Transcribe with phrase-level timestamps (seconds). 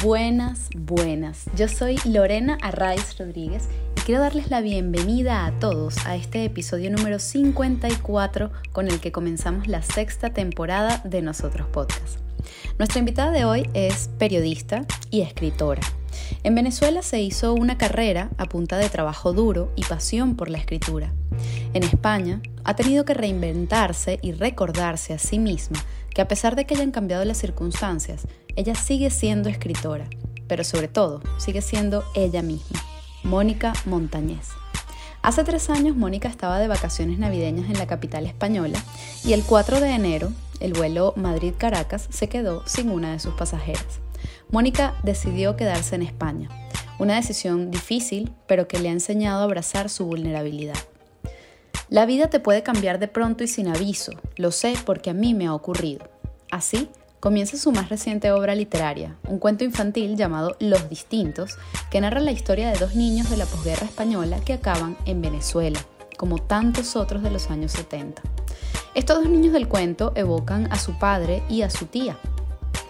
[0.00, 1.44] Buenas, buenas.
[1.54, 3.68] Yo soy Lorena Arraiz Rodríguez
[3.98, 9.12] y quiero darles la bienvenida a todos a este episodio número 54 con el que
[9.12, 12.18] comenzamos la sexta temporada de Nosotros Podcast.
[12.78, 15.82] Nuestra invitada de hoy es periodista y escritora.
[16.42, 20.58] En Venezuela se hizo una carrera a punta de trabajo duro y pasión por la
[20.58, 21.12] escritura.
[21.74, 25.82] En España ha tenido que reinventarse y recordarse a sí misma
[26.14, 28.26] que a pesar de que hayan cambiado las circunstancias,
[28.56, 30.06] ella sigue siendo escritora,
[30.48, 32.78] pero sobre todo sigue siendo ella misma,
[33.22, 34.48] Mónica Montañez.
[35.22, 38.82] Hace tres años Mónica estaba de vacaciones navideñas en la capital española
[39.24, 44.00] y el 4 de enero el vuelo Madrid-Caracas se quedó sin una de sus pasajeras.
[44.50, 46.50] Mónica decidió quedarse en España,
[46.98, 50.76] una decisión difícil pero que le ha enseñado a abrazar su vulnerabilidad.
[51.92, 55.34] La vida te puede cambiar de pronto y sin aviso, lo sé porque a mí
[55.34, 56.08] me ha ocurrido.
[56.50, 56.88] Así,
[57.20, 61.58] comienza su más reciente obra literaria, un cuento infantil llamado Los Distintos,
[61.90, 65.80] que narra la historia de dos niños de la posguerra española que acaban en Venezuela,
[66.16, 68.22] como tantos otros de los años 70.
[68.94, 72.18] Estos dos niños del cuento evocan a su padre y a su tía.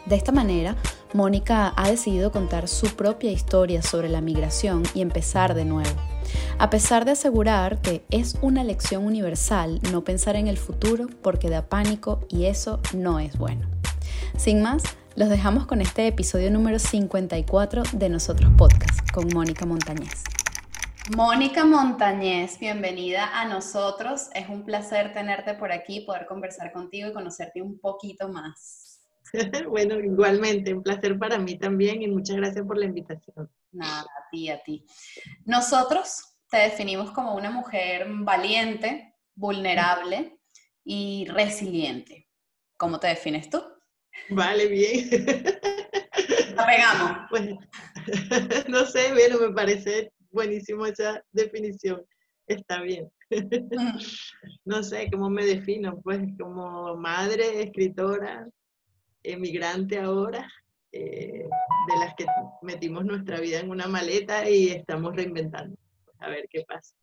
[0.06, 0.77] De esta manera,
[1.12, 6.12] Mónica ha decidido contar su propia historia sobre la migración y empezar de nuevo
[6.58, 11.50] a pesar de asegurar que es una lección universal no pensar en el futuro porque
[11.50, 13.66] da pánico y eso no es bueno.
[14.36, 14.83] Sin más,
[15.14, 20.25] los dejamos con este episodio número 54 de Nosotros Podcast con Mónica Montañez.
[21.16, 24.28] Mónica Montañez, bienvenida a nosotros.
[24.34, 28.81] Es un placer tenerte por aquí, poder conversar contigo y conocerte un poquito más.
[29.69, 33.51] bueno, igualmente, un placer para mí también y muchas gracias por la invitación.
[33.73, 34.84] Nada, a ti, a ti.
[35.45, 40.39] Nosotros te definimos como una mujer valiente, vulnerable
[40.84, 42.28] y resiliente.
[42.77, 43.62] ¿Cómo te defines tú?
[44.31, 45.09] Vale, bien.
[46.56, 47.31] La pegamos.
[47.31, 47.59] Bueno,
[48.69, 52.04] no sé, bueno, me parece buenísimo esa definición.
[52.47, 53.10] Está bien.
[54.65, 58.47] No sé cómo me defino, pues como madre, escritora,
[59.22, 60.50] emigrante ahora,
[60.93, 61.49] eh,
[61.88, 62.27] de las que
[62.62, 65.77] metimos nuestra vida en una maleta y estamos reinventando
[66.22, 66.94] a ver qué pasa.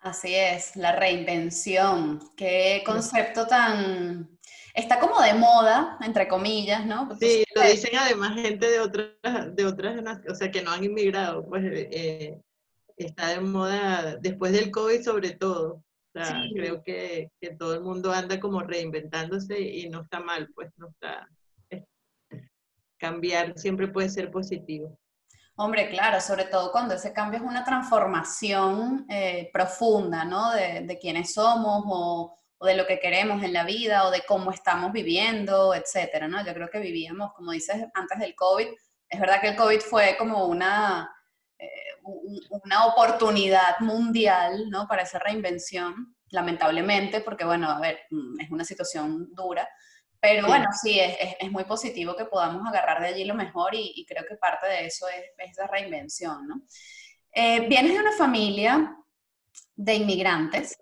[0.00, 2.20] Así es, la reinvención.
[2.36, 4.30] Qué concepto tan...
[4.74, 7.08] Está como de moda, entre comillas, ¿no?
[7.20, 11.46] sí, lo dicen además gente de otras, de otras, o sea, que no han inmigrado,
[11.48, 12.40] pues eh,
[12.96, 15.74] está de moda después del COVID sobre todo.
[16.16, 20.48] O sea, creo que, que, todo el mundo anda como reinventándose y no está mal,
[20.54, 21.28] pues no está...
[22.98, 24.98] Cambiar siempre puede ser positivo.
[25.56, 30.52] Hombre, claro, sobre todo cuando ese cambio es una transformación eh, profunda, ¿no?
[30.52, 34.50] De, de quiénes somos o, de lo que queremos en la vida o de cómo
[34.50, 36.44] estamos viviendo, etcétera, ¿no?
[36.44, 38.66] Yo creo que vivíamos, como dices, antes del COVID.
[39.08, 41.14] Es verdad que el COVID fue como una,
[41.58, 41.70] eh,
[42.64, 44.88] una oportunidad mundial, ¿no?
[44.88, 49.68] Para esa reinvención, lamentablemente, porque, bueno, a ver, mm, es una situación dura,
[50.24, 54.06] pero bueno, sí, es, es, muy positivo que podamos agarrar de allí lo mejor y,
[54.08, 56.62] creo que parte de eso es, esa reinvención, ¿no?
[57.30, 58.96] Eh, vienes de una familia
[59.76, 60.78] de inmigrantes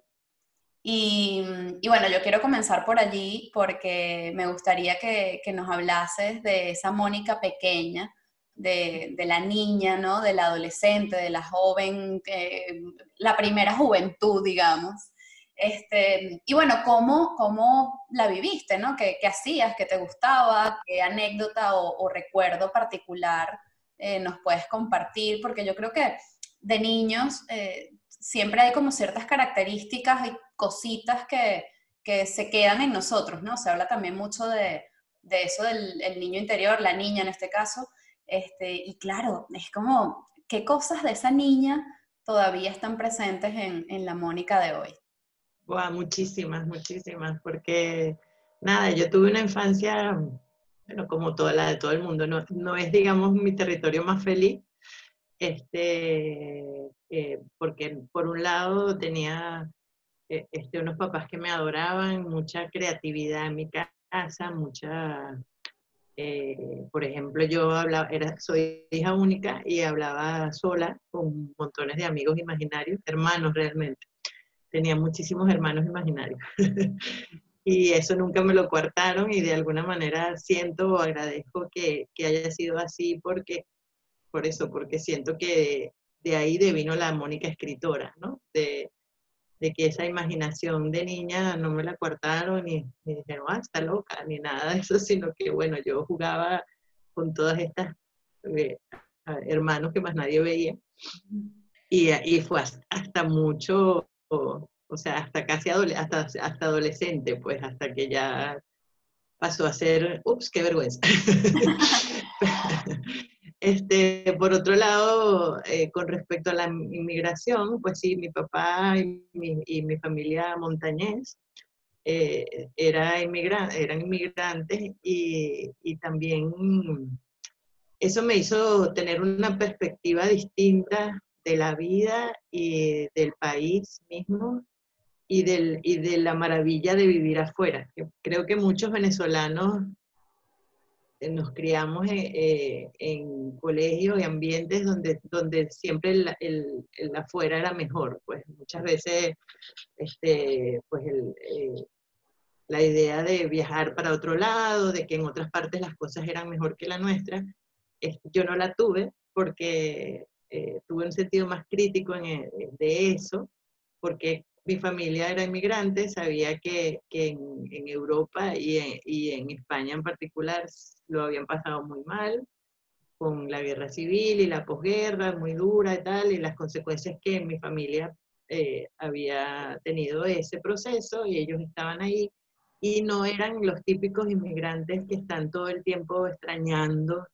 [0.80, 1.44] y,
[1.80, 6.70] y, bueno, yo quiero comenzar por allí porque me gustaría que, que nos hablases de
[6.70, 8.14] esa Mónica pequeña,
[8.54, 10.20] de, de, la niña, ¿no?
[10.20, 12.80] De la adolescente, de la joven, eh,
[13.16, 15.11] la primera juventud, digamos.
[15.62, 18.78] Este, y bueno, ¿cómo, ¿cómo la viviste?
[18.78, 18.96] ¿no?
[18.96, 19.76] ¿Qué, ¿Qué, hacías?
[19.76, 20.82] ¿Qué te gustaba?
[20.84, 23.60] ¿Qué anécdota o, recuerdo particular
[23.96, 25.40] eh, nos puedes compartir?
[25.40, 26.16] Porque yo creo que
[26.60, 31.64] de niños eh, siempre hay como ciertas características y cositas que,
[32.02, 33.56] que, se quedan en nosotros, ¿no?
[33.56, 34.84] Se habla también mucho de,
[35.22, 37.88] de eso del niño interior, la niña en este caso.
[38.26, 41.86] Este, y claro, es como, ¿qué cosas de esa niña
[42.24, 45.01] todavía están presentes en, en la Mónica de hoy?
[45.66, 48.18] Muchísimas, muchísimas, porque
[48.60, 50.18] nada, yo tuve una infancia,
[50.86, 54.22] bueno, como toda la de todo el mundo, no, no es, digamos, mi territorio más
[54.22, 54.60] feliz,
[55.38, 56.64] este,
[57.10, 59.70] eh, porque por un lado tenía
[60.28, 65.36] eh, este, unos papás que me adoraban, mucha creatividad en mi casa, mucha,
[66.16, 72.04] eh, por ejemplo, yo hablaba, era, soy hija única y hablaba sola con montones de
[72.04, 74.11] amigos imaginarios, hermanos realmente
[74.72, 76.40] tenía muchísimos hermanos imaginarios.
[77.64, 82.26] y eso nunca me lo coartaron y de alguna manera siento o agradezco que, que,
[82.26, 83.66] haya sido así porque,
[84.32, 85.92] por eso, porque siento que
[86.24, 88.40] de ahí devino la Mónica escritora, ¿no?
[88.52, 88.90] De,
[89.60, 93.80] de que esa imaginación de niña no me la coartaron ni, ni dijeron, ah, está
[93.80, 96.64] loca, ni nada de eso, sino que, bueno, yo jugaba
[97.14, 97.94] con todas estas
[98.42, 98.78] eh,
[99.46, 100.76] hermanos que más nadie veía.
[101.88, 108.08] Y, y fue hasta, mucho, o, sea, hasta casi hasta, hasta adolescente, pues hasta que
[108.08, 108.58] ya
[109.38, 111.00] pasó a ser, ups, qué vergüenza.
[113.62, 119.24] Este, por otro lado, eh, con respecto a la inmigración, pues sí, mi papá y
[119.34, 121.38] mi, familia montañés
[122.04, 126.50] eh, era eran inmigrantes y, y, también
[128.00, 134.64] eso me hizo tener una perspectiva distinta de la vida y del país mismo
[135.28, 137.90] y, del, y de la maravilla de vivir afuera.
[138.22, 139.84] Creo que muchos venezolanos
[141.20, 147.72] eh, nos criamos en, en, colegios y ambientes donde, donde siempre el, el, afuera era
[147.72, 148.20] mejor.
[148.24, 149.32] Pues muchas veces
[149.96, 151.84] este, pues eh,
[152.68, 156.48] la idea de viajar para otro lado, de que en otras partes las cosas eran
[156.48, 157.44] mejor que la nuestra,
[158.24, 163.48] yo no la tuve porque eh, tuve un sentido más crítico en, de eso,
[164.00, 167.38] porque mi familia era inmigrante, sabía que, que en,
[167.70, 170.66] en, Europa y en, y en, España en particular
[171.08, 172.46] lo habían pasado muy mal,
[173.16, 177.40] con la guerra civil y la posguerra muy dura y tal, y las consecuencias que
[177.40, 178.14] mi familia
[178.48, 182.30] eh, había tenido ese proceso y ellos estaban ahí.
[182.78, 187.26] Y no eran los típicos inmigrantes que están todo el tiempo extrañando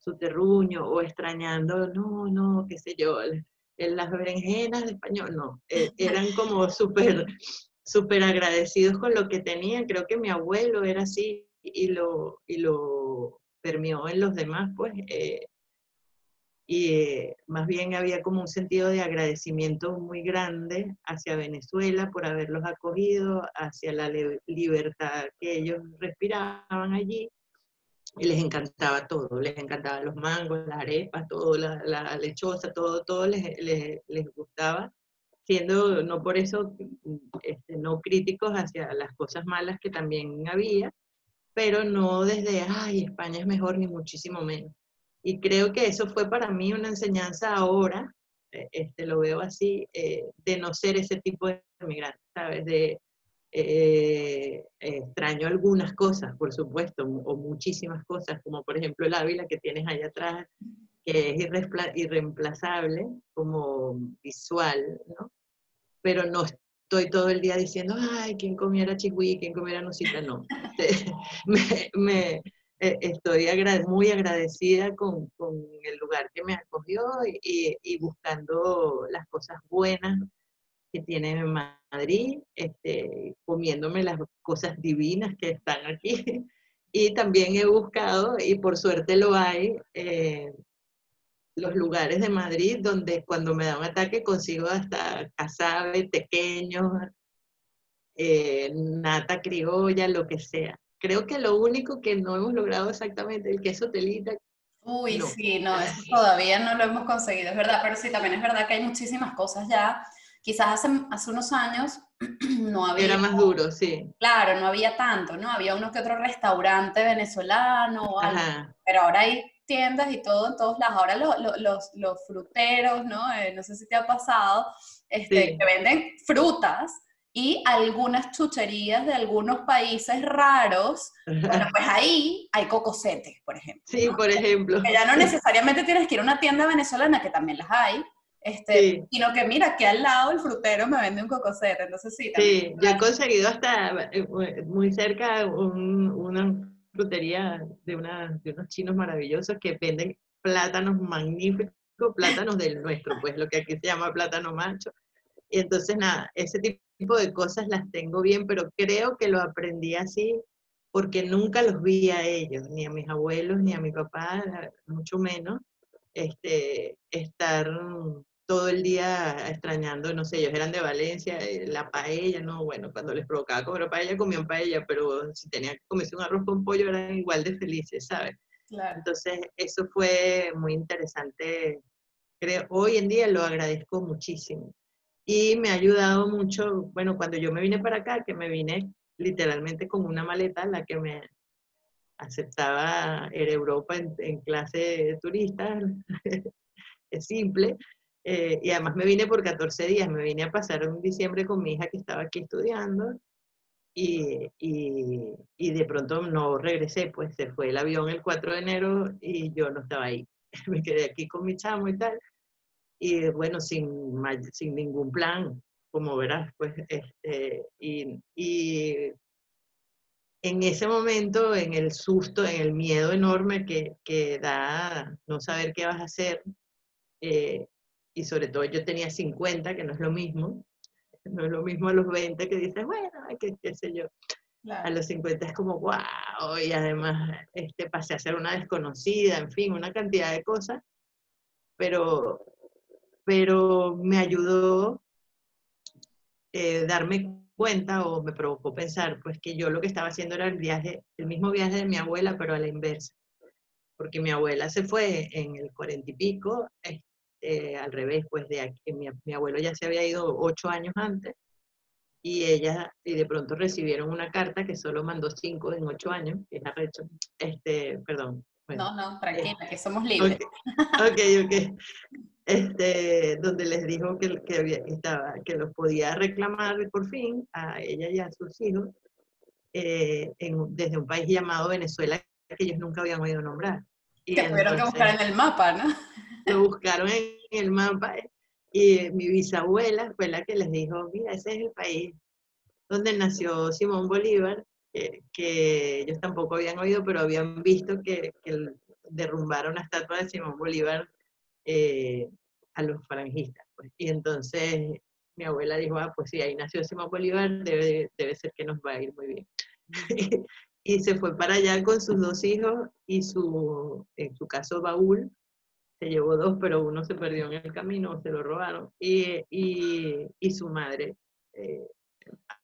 [0.00, 3.18] su terruño o extrañando, no, no, qué sé yo,
[3.76, 7.26] las berenjenas de español, no, eh, eran como súper
[7.90, 9.86] súper agradecidos con lo que tenían.
[9.86, 14.92] Creo que mi abuelo era así y lo, y lo permeó en los demás, pues.
[15.08, 15.46] Eh,
[16.66, 22.24] y eh, más bien había como un sentido de agradecimiento muy grande hacia Venezuela por
[22.24, 24.08] haberlos acogido, hacia la
[24.46, 27.28] libertad que ellos respiraban allí
[28.18, 33.26] y les encantaba todo, les encantaban los mangos, las arepas, todo, la, lechosa, todo, todo
[33.26, 33.56] les,
[34.08, 34.92] les, gustaba,
[35.44, 36.76] siendo no por eso
[37.42, 40.92] este, no críticos hacia las cosas malas que también había,
[41.54, 44.72] pero no desde, ay, España es mejor, ni muchísimo menos.
[45.22, 48.14] Y creo que eso fue para mí una enseñanza ahora,
[48.52, 52.64] eh, este, lo veo así, eh, de no ser ese tipo de inmigrante, ¿sabes?
[52.64, 52.98] De,
[53.52, 59.58] eh, extraño algunas cosas, por supuesto, o muchísimas cosas, como por ejemplo el Ávila que
[59.58, 60.46] tienes allá atrás,
[61.04, 61.48] que es
[61.96, 65.32] irreemplazable como visual, ¿no?
[66.02, 69.38] Pero no estoy todo el día diciendo, ay, ¿quién comiera chigüí?
[69.38, 70.20] ¿Quién comiera nusita?
[70.22, 70.44] No.
[71.94, 72.42] me,
[72.78, 73.46] eh, estoy
[73.86, 77.02] muy agradecida con, el lugar que me acogió
[77.42, 80.20] y buscando las cosas buenas
[80.92, 86.24] que tiene Madrid, este, comiéndome las cosas divinas que están aquí.
[86.92, 90.52] Y también he buscado, y por suerte lo hay, eh,
[91.54, 96.90] los lugares de Madrid donde cuando me da un ataque consigo hasta casabe, pequeños,
[98.16, 100.76] eh, nata criolla, lo que sea.
[100.98, 104.32] Creo que lo único que no hemos logrado exactamente, el queso telita.
[104.82, 108.42] Uy, sí, no, eso todavía no lo hemos conseguido, es verdad, pero sí, también es
[108.42, 110.02] verdad que hay muchísimas cosas ya
[110.42, 112.00] Quizás hace, hace unos años
[112.60, 113.04] no había...
[113.04, 114.10] Era más duro, sí.
[114.18, 115.50] Claro, no había tanto, ¿no?
[115.50, 118.16] Había uno que otro restaurante venezolano,
[118.84, 120.96] pero ahora hay tiendas y todo en todos lados.
[120.98, 123.32] Ahora los, los, fruteros, ¿no?
[123.34, 124.66] Eh, no sé si te ha pasado,
[125.08, 126.92] este, que venden frutas
[127.32, 133.84] y algunas chucherías de algunos países raros, bueno, pues ahí hay cocosetes, por ejemplo.
[133.86, 134.82] Sí, por ejemplo.
[134.82, 138.02] Que ya no necesariamente tienes que ir a una tienda venezolana, que también las hay,
[138.42, 142.32] este, Sino que mira, que al lado el frutero me vende un cocosete, entonces sí.
[142.34, 148.96] Sí, yo he conseguido hasta eh, muy cerca una frutería de, una, de unos chinos
[148.96, 151.74] maravillosos que venden plátanos magníficos,
[152.16, 154.90] plátanos del nuestro, pues lo que aquí se llama plátano macho.
[155.50, 156.60] Y entonces nada, ese
[156.98, 160.40] tipo de cosas las tengo bien, pero creo que lo aprendí así
[160.92, 164.42] porque nunca los vi a ellos, ni a mis abuelos, ni a mi papá,
[164.86, 165.60] mucho menos,
[166.14, 167.70] este, estar
[168.50, 172.92] todo el día extrañando, no sé, ellos eran de Valencia, eh, la paella, no, bueno,
[172.92, 176.64] cuando les provocaba comer paella, comían paella, pero si tenían que comerse un arroz con
[176.64, 178.34] pollo eran igual de felices, ¿sabes?
[178.96, 181.80] Entonces, eso fue muy interesante.
[182.40, 184.74] Creo, hoy en día lo agradezco muchísimo.
[185.24, 188.92] Y me ha ayudado mucho, bueno, cuando yo me vine para acá, que me vine
[189.16, 191.22] literalmente con una maleta, la que me
[192.18, 195.78] aceptaba era Europa en, en clase de turista,
[197.12, 197.76] es simple,
[198.24, 201.62] eh, y además me vine por 14 días, me vine a pasar un diciembre con
[201.62, 203.18] mi hija que estaba aquí estudiando
[203.94, 208.58] y, y, y, de pronto no regresé, pues se fue el avión el 4 de
[208.58, 210.26] enero y yo no estaba ahí.
[210.66, 212.18] me quedé aquí con mi chamo y tal.
[213.00, 214.14] Y bueno, sin,
[214.52, 219.12] sin ningún plan, como verás, pues, este, y, y
[220.42, 225.72] en ese momento, en el susto, en el miedo enorme que, que da no saber
[225.72, 226.42] qué vas a hacer,
[227.22, 227.66] eh,
[228.14, 230.64] y sobre todo yo tenía 50, que no es lo mismo,
[231.24, 234.06] no es lo mismo a los 20 que dices, bueno, qué, qué sé yo.
[234.70, 239.50] A los 50 es como, wow, y además este, pasé a ser una desconocida, en
[239.50, 240.82] fin, una cantidad de cosas,
[241.76, 242.44] pero,
[243.24, 245.02] pero me ayudó
[246.52, 250.46] eh, darme cuenta o me provocó pensar, pues que yo lo que estaba haciendo era
[250.46, 253.14] el viaje, el mismo viaje de mi abuela, pero a la inversa,
[253.96, 257.09] porque mi abuela se fue en el cuarenta y pico, este,
[257.80, 261.34] al revés, pues de aquí, mi, mi abuelo ya se había ido ocho años antes,
[262.22, 266.38] y ella, y de pronto recibieron una carta que solo mandó cinco en ocho años,
[266.50, 268.44] que es arrecho, este, perdón.
[268.68, 270.38] no, no, tranquila, que somos libres.
[271.00, 271.78] Ok, ok,
[272.44, 277.80] Este, donde les dijo que, que, había, estaba, que los podía reclamar por fin a
[277.80, 278.88] ella y a sus hijos
[279.72, 283.82] eh, desde un país llamado Venezuela que ellos nunca habían oído nombrar.
[284.24, 285.84] Y que buscar en el mapa, ¿no?
[286.46, 288.16] Lo buscaron en el mapa
[288.72, 292.14] y mi bisabuela fue la que les dijo, mira, ese es el país
[292.88, 298.32] donde nació Simón Bolívar, que, ellos tampoco habían oído, pero habían visto que,
[299.12, 301.08] derrumbaron la estatua de Simón Bolívar
[301.64, 302.28] eh,
[302.74, 303.66] a los farangistas.
[303.74, 303.90] Pues.
[303.98, 305.00] Y entonces
[305.36, 308.78] mi abuela dijo, ah, pues sí, ahí nació Simón Bolívar, debe, debe ser que nos
[308.78, 309.48] va a ir muy bien.
[310.84, 315.30] y se fue para allá con sus dos hijos y su, en su caso, baúl,
[316.00, 320.50] se llevó dos, pero uno se perdió en el camino, se lo robaron, y, y,
[320.50, 321.16] su madre,
[321.52, 321.86] eh,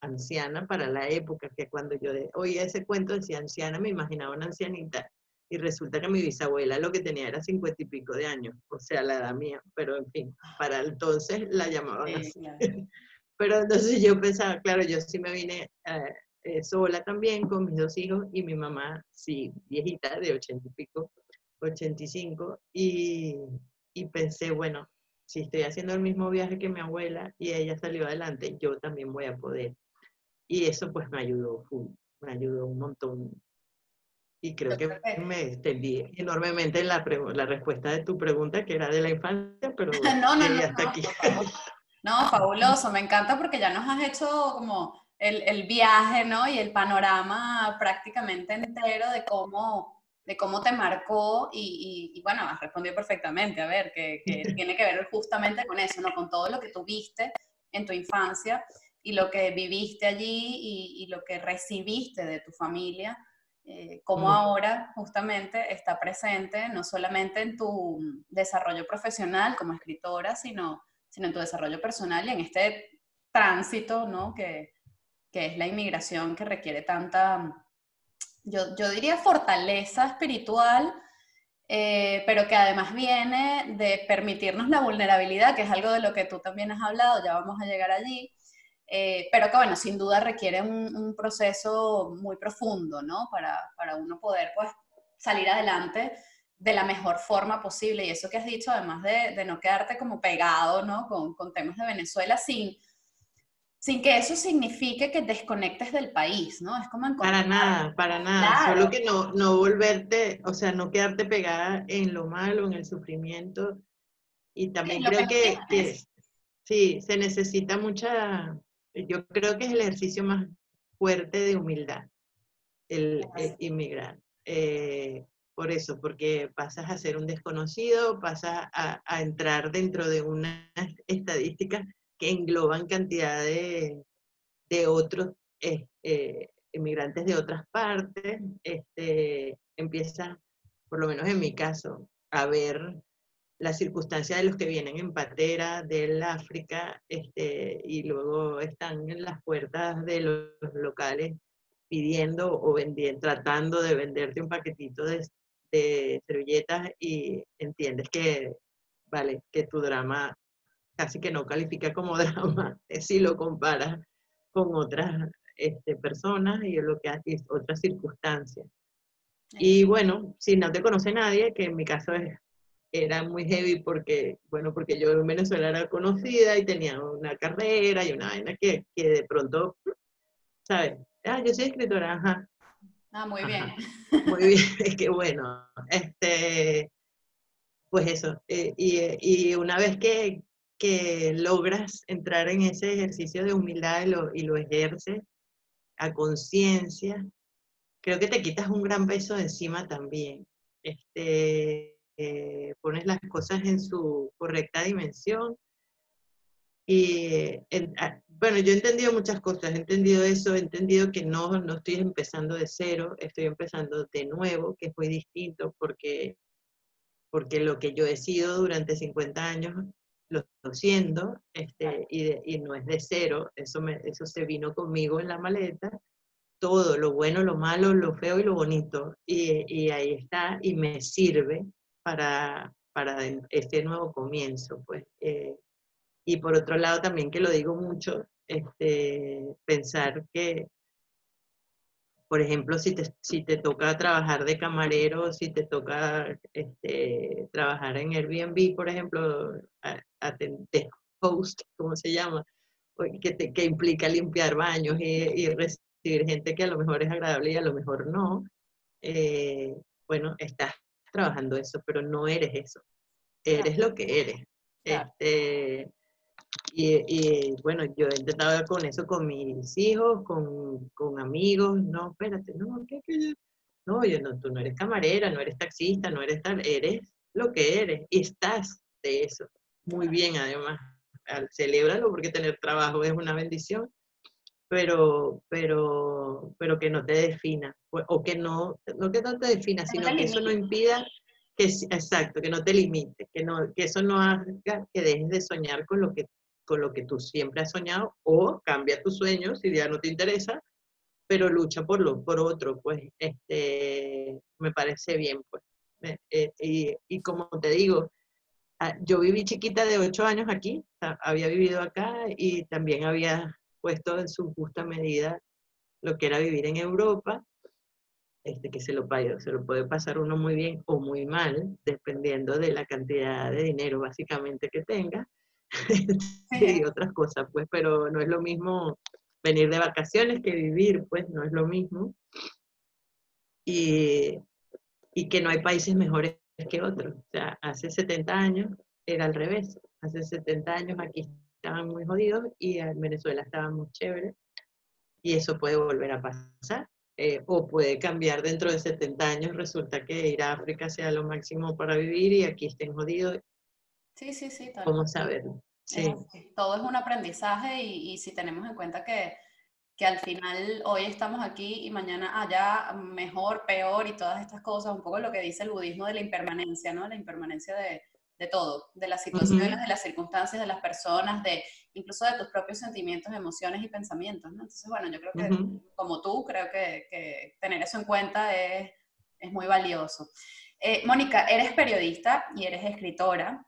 [0.01, 4.47] anciana para la época, que cuando yo oía ese cuento decía anciana, me imaginaba una
[4.47, 5.11] ancianita,
[5.51, 8.79] y resulta que mi bisabuela lo que tenía era cincuenta y pico de años, o
[8.79, 12.41] sea, la edad mía, pero en fin, para entonces la llamaban así.
[13.39, 15.71] pero entonces yo pensaba, claro, yo sí me vine
[16.43, 20.71] eh, sola también con mis dos hijos y mi mamá, sí, viejita, de ochenta y
[20.71, 21.13] pico,
[21.61, 23.37] 85, y,
[23.95, 24.89] y pensé, bueno,
[25.27, 29.13] si estoy haciendo el mismo viaje que mi abuela y ella salió adelante, yo también
[29.13, 29.75] voy a poder.
[30.49, 31.65] Y eso pues me ayudó,
[32.21, 33.31] me ayudó un montón.
[34.41, 38.89] Y creo que me extendí enormemente en la, la respuesta de tu pregunta, que era
[38.89, 41.03] de la infancia, pero no, no, no, hasta aquí.
[42.05, 46.47] No, fabuloso, me encanta porque ya nos has hecho como el, el viaje, ¿no?
[46.47, 49.96] Y el panorama prácticamente entero de cómo
[50.27, 54.23] de cómo te marcó y, bueno, has respondido perfectamente, a ver, que,
[54.57, 56.13] tiene que ver justamente con eso, ¿no?
[56.15, 57.33] Con todo lo que tuviste
[57.73, 58.65] en tu infancia
[59.03, 63.17] y lo que viviste allí y, lo que recibiste de tu familia,
[63.65, 70.83] eh, cómo ahora justamente está presente no solamente en tu desarrollo profesional como escritora, sino,
[71.09, 73.01] sino en tu desarrollo personal y en este
[73.33, 74.35] tránsito, ¿no?
[74.35, 74.75] Que,
[75.31, 77.66] que es la inmigración que requiere tanta
[78.47, 80.95] yo, diría fortaleza espiritual,
[81.69, 86.25] eh, pero que además viene de permitirnos la vulnerabilidad, que es algo de lo que
[86.25, 88.33] tú también has hablado, ya vamos a llegar allí,
[88.87, 93.29] eh, pero que bueno, sin duda requiere un, proceso muy profundo, ¿no?
[93.33, 94.71] Para, uno poder pues
[95.19, 96.13] salir adelante
[96.57, 98.05] de la mejor forma posible.
[98.05, 101.09] Y eso que has dicho, además de, no quedarte como pegado, ¿no?
[101.09, 102.77] Con, con temas de Venezuela, sin,
[103.87, 106.77] sin que eso signifique que desconectes del país, ¿no?
[106.77, 108.75] Es como Para nada, para nada.
[108.75, 112.85] Solo que no, no volverte, o sea, no quedarte pegada en lo malo, en el
[112.85, 113.81] sufrimiento.
[114.57, 116.01] Y también creo que,
[116.65, 118.59] sí, se necesita mucha,
[118.93, 120.49] yo creo que es el ejercicio más
[120.99, 122.07] fuerte de humildad,
[122.89, 123.25] el,
[123.61, 124.19] inmigrar.
[124.45, 130.23] Eh, por eso, porque pasas a ser un desconocido, pasas a, a entrar dentro de
[130.23, 130.69] unas
[131.07, 131.87] estadísticas
[132.19, 134.03] que engloban cantidad de,
[134.87, 140.41] otros eh, eh, inmigrantes de otras partes, este, empieza,
[140.89, 142.97] por lo menos en mi caso, a ver
[143.59, 149.23] las circunstancias de los que vienen en patera del África este, y luego están en
[149.23, 151.35] las puertas de los locales
[151.89, 152.77] pidiendo o
[153.21, 155.27] tratando de venderte un paquetito de,
[155.73, 158.53] de servilletas y entiendes que,
[159.07, 160.37] vale, que tu drama
[160.97, 164.01] casi que no califica como drama si lo comparas
[164.53, 167.11] con otras este, personas y lo que
[167.49, 168.67] otras circunstancias.
[169.53, 172.13] Y bueno, si no te conoce nadie, que en mi caso
[172.91, 178.05] era muy heavy porque, bueno, porque yo en Venezuela era conocida y tenía una carrera
[178.05, 179.77] y una vaina que, que de pronto,
[180.63, 180.99] ¿sabes?
[181.25, 182.49] Ah, yo soy escritora, ajá.
[183.13, 183.75] Ah, muy bien.
[184.27, 186.91] Muy bien, es que bueno, este,
[187.89, 190.43] pues eso, eh, y, una vez que,
[190.79, 195.21] que, logras entrar en ese ejercicio de humildad y lo, y lo ejerces
[195.99, 197.25] a conciencia,
[198.03, 200.47] creo que te quitas un gran peso de encima también.
[200.83, 205.57] Este, eh, pones las cosas en su correcta dimensión.
[206.89, 207.59] Y
[208.29, 211.97] bueno, yo he entendido muchas cosas, he entendido eso, he entendido que no, no estoy
[211.97, 216.37] empezando de cero, estoy empezando de nuevo, que es muy distinto porque,
[217.31, 219.75] porque lo que yo he sido durante 50 años
[220.31, 225.21] lo estoy siendo este, y, y, no es de cero, eso, eso se vino conmigo
[225.21, 226.01] en la maleta
[226.59, 229.15] todo, lo bueno, lo malo, lo feo y lo bonito.
[229.27, 231.67] Y, ahí está, y me sirve
[232.03, 233.19] para, para
[233.51, 234.83] este nuevo comienzo.
[234.87, 235.05] Pues.
[235.21, 235.57] Eh,
[236.27, 240.69] y por otro lado, también que lo digo mucho, este, pensar que,
[242.29, 247.97] por ejemplo, si te, si te toca trabajar de camarero, si te toca este, trabajar
[247.97, 250.89] en Airbnb, por ejemplo, de
[251.21, 252.45] host, ¿cómo se llama?
[253.21, 255.49] Que, que implica limpiar baños y, y
[256.05, 258.45] gente que a lo mejor es agradable y a lo mejor no,
[259.03, 259.77] eh,
[260.09, 260.75] bueno, estás
[261.13, 262.81] trabajando eso, pero no eres eso.
[263.45, 264.43] Eres lo que eres.
[264.85, 265.91] Este,
[266.79, 272.53] y, bueno, yo he intentado con eso con mis hijos, con, con amigos, no, espérate,
[272.55, 273.35] no, ¿qué, qué?
[273.87, 277.01] no, yo no, tú no eres camarera, no eres taxista, no eres tal, eres
[277.35, 279.47] lo que eres y estás de eso.
[279.87, 280.79] Muy bien, además.
[281.51, 283.91] Celébralo porque tener trabajo es una bendición
[284.69, 289.87] pero, pero, pero que no te defina, o que no, no que no te defina,
[289.87, 291.07] sino que eso no impida
[291.57, 294.45] que, exacto, que no te limite, que, no, que eso no haga
[294.93, 296.27] que dejes de soñar con lo que,
[296.67, 300.09] con lo que tú siempre has soñado, o cambia tus sueños si ya no te
[300.09, 300.61] interesa,
[301.27, 305.63] pero lucha por lo, por otro, pues, este, me parece bien, pues.
[306.31, 308.13] Eh, y, y como te digo,
[308.81, 314.19] ah, yo viví chiquita de ocho años aquí, había vivido acá y también había puesto
[314.19, 315.41] en su justa medida
[316.03, 317.45] lo que era vivir en Europa,
[318.45, 319.09] este, que se lo,
[319.41, 323.63] se lo puede pasar uno muy bien o muy mal, dependiendo de la cantidad de
[323.65, 325.29] dinero básicamente que tenga
[326.61, 328.99] y otras cosas, pues, pero no es lo mismo
[329.43, 332.15] venir de vacaciones que vivir, pues no es lo mismo.
[333.65, 334.39] Y,
[335.15, 336.37] y que no hay países mejores
[336.71, 337.15] que otros.
[337.15, 338.71] O sea, hace 70 años
[339.07, 339.79] era al revés.
[340.03, 344.35] Hace 70 años aquí estaban muy jodidos y en Venezuela estaban muy chéveres.
[345.23, 346.89] Y eso puede volver a pasar.
[347.19, 351.25] Eh, o puede cambiar dentro de 70 años, resulta que ir a África sea lo
[351.25, 353.41] máximo para vivir y aquí estén jodidos.
[354.17, 354.73] Sí, sí, sí.
[354.85, 355.63] ¿Cómo saberlo?
[355.85, 356.13] Sí.
[356.57, 359.37] todo es un aprendizaje y, y si tenemos en cuenta que,
[359.97, 364.97] que, al final hoy estamos aquí y mañana allá mejor, peor y todas estas cosas,
[364.97, 367.07] un poco lo que dice el budismo de la impermanencia, ¿no?
[367.07, 368.03] La impermanencia de,
[368.39, 371.63] de todo, de las situaciones, de las circunstancias, de las personas, de
[371.95, 374.65] incluso de tus propios sentimientos, emociones y pensamientos, ¿no?
[374.65, 375.49] Entonces, bueno, yo creo que
[375.95, 378.93] como tú, creo que, tener eso en cuenta es,
[379.53, 380.29] muy valioso.
[380.81, 383.66] Eh, Mónica, eres periodista y eres escritora.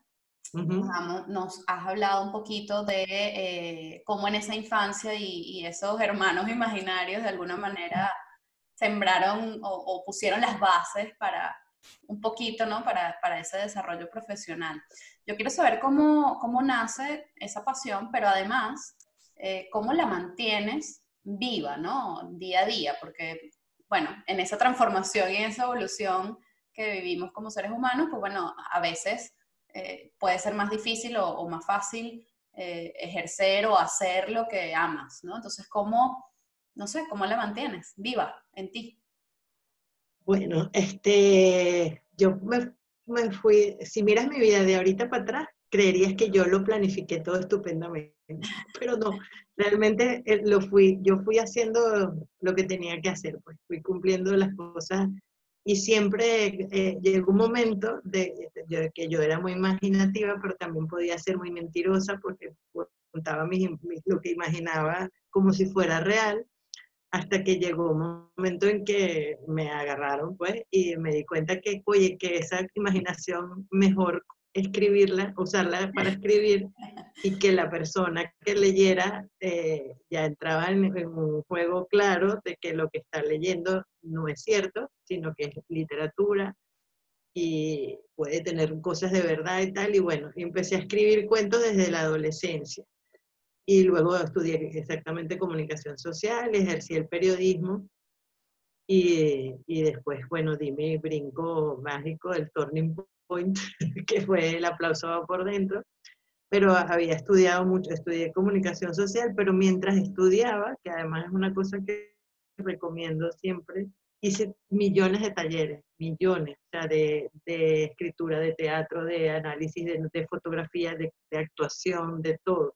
[0.53, 7.23] Nos has hablado un poquito de eh, cómo en esa infancia y, esos hermanos imaginarios
[7.23, 8.11] de alguna manera
[8.75, 11.55] sembraron o pusieron las bases para,
[12.07, 12.83] un poquito, ¿no?
[12.83, 14.81] Para, para, ese desarrollo profesional.
[15.25, 18.97] Yo quiero saber cómo, cómo nace esa pasión, pero además,
[19.35, 22.29] eh, cómo la mantienes viva, ¿no?
[22.33, 23.51] Día a día, porque,
[23.87, 26.37] bueno, en esa transformación y en esa evolución
[26.73, 29.35] que vivimos como seres humanos, pues bueno, a veces
[29.73, 35.23] eh, puede ser más difícil o, más fácil eh, ejercer o hacer lo que amas,
[35.23, 35.35] ¿no?
[35.35, 36.25] Entonces, ¿cómo,
[36.75, 38.99] no sé, cómo la mantienes viva en ti?
[40.25, 46.29] Bueno, este, yo me, fui, si miras mi vida de ahorita para atrás, creerías que
[46.29, 48.15] yo lo planifiqué todo estupendamente,
[48.79, 49.11] pero no,
[49.55, 54.35] realmente eh, lo fui, yo fui haciendo lo que tenía que hacer, pues fui cumpliendo
[54.35, 55.09] las cosas
[55.69, 58.33] y siempre eh, llegó un momento de,
[58.91, 62.55] que yo era muy imaginativa, pero también podía ser muy mentirosa porque
[63.11, 63.47] contaba
[64.05, 66.43] lo que imaginaba como si fuera real
[67.11, 71.83] hasta que llegó un momento en que me agarraron, pues, y me di cuenta que,
[71.85, 76.67] oye, que esa imaginación mejor escribirla, usarla para escribir,
[77.23, 82.73] y que la persona que leyera eh, ya entraba en, un juego claro de que
[82.73, 86.55] lo que está leyendo no es cierto, sino que es literatura
[87.33, 91.91] y puede tener cosas de verdad y tal, y bueno, empecé a escribir cuentos desde
[91.91, 92.83] la adolescencia.
[93.67, 97.87] Y luego estudié exactamente comunicación social, ejercí el periodismo
[98.87, 102.95] y, y después, bueno, di mi brinco mágico, el turning
[103.29, 103.57] point,
[104.07, 105.83] que fue el aplauso por dentro,
[106.49, 111.77] pero había estudiado mucho, estudié comunicación social, pero mientras estudiaba, que además es una cosa
[111.85, 112.15] que
[112.57, 113.87] recomiendo siempre,
[114.21, 120.09] hice millones de talleres, millones, o sea, de, de escritura, de teatro, de análisis, de,
[120.11, 122.75] de fotografía, de, de, actuación, de todo.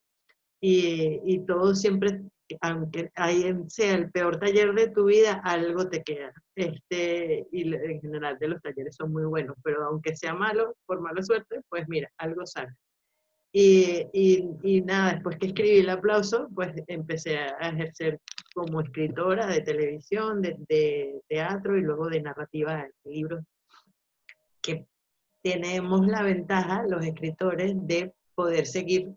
[0.62, 2.22] Y, y, todo siempre,
[2.62, 6.34] aunque ahí sea el peor taller de tu vida, algo te queda.
[6.56, 11.02] Este, y en general de los talleres son muy buenos, pero aunque sea malo, por
[11.02, 12.74] mala suerte, pues mira, algo sale.
[13.52, 18.20] Y, y, y, nada, después que escribí el aplauso, pues empecé a ejercer
[18.56, 23.44] como escritora de televisión, de, de teatro y luego de narrativa de libros,
[24.62, 24.88] que
[25.44, 29.14] tenemos la ventaja, los escritores, de poder seguir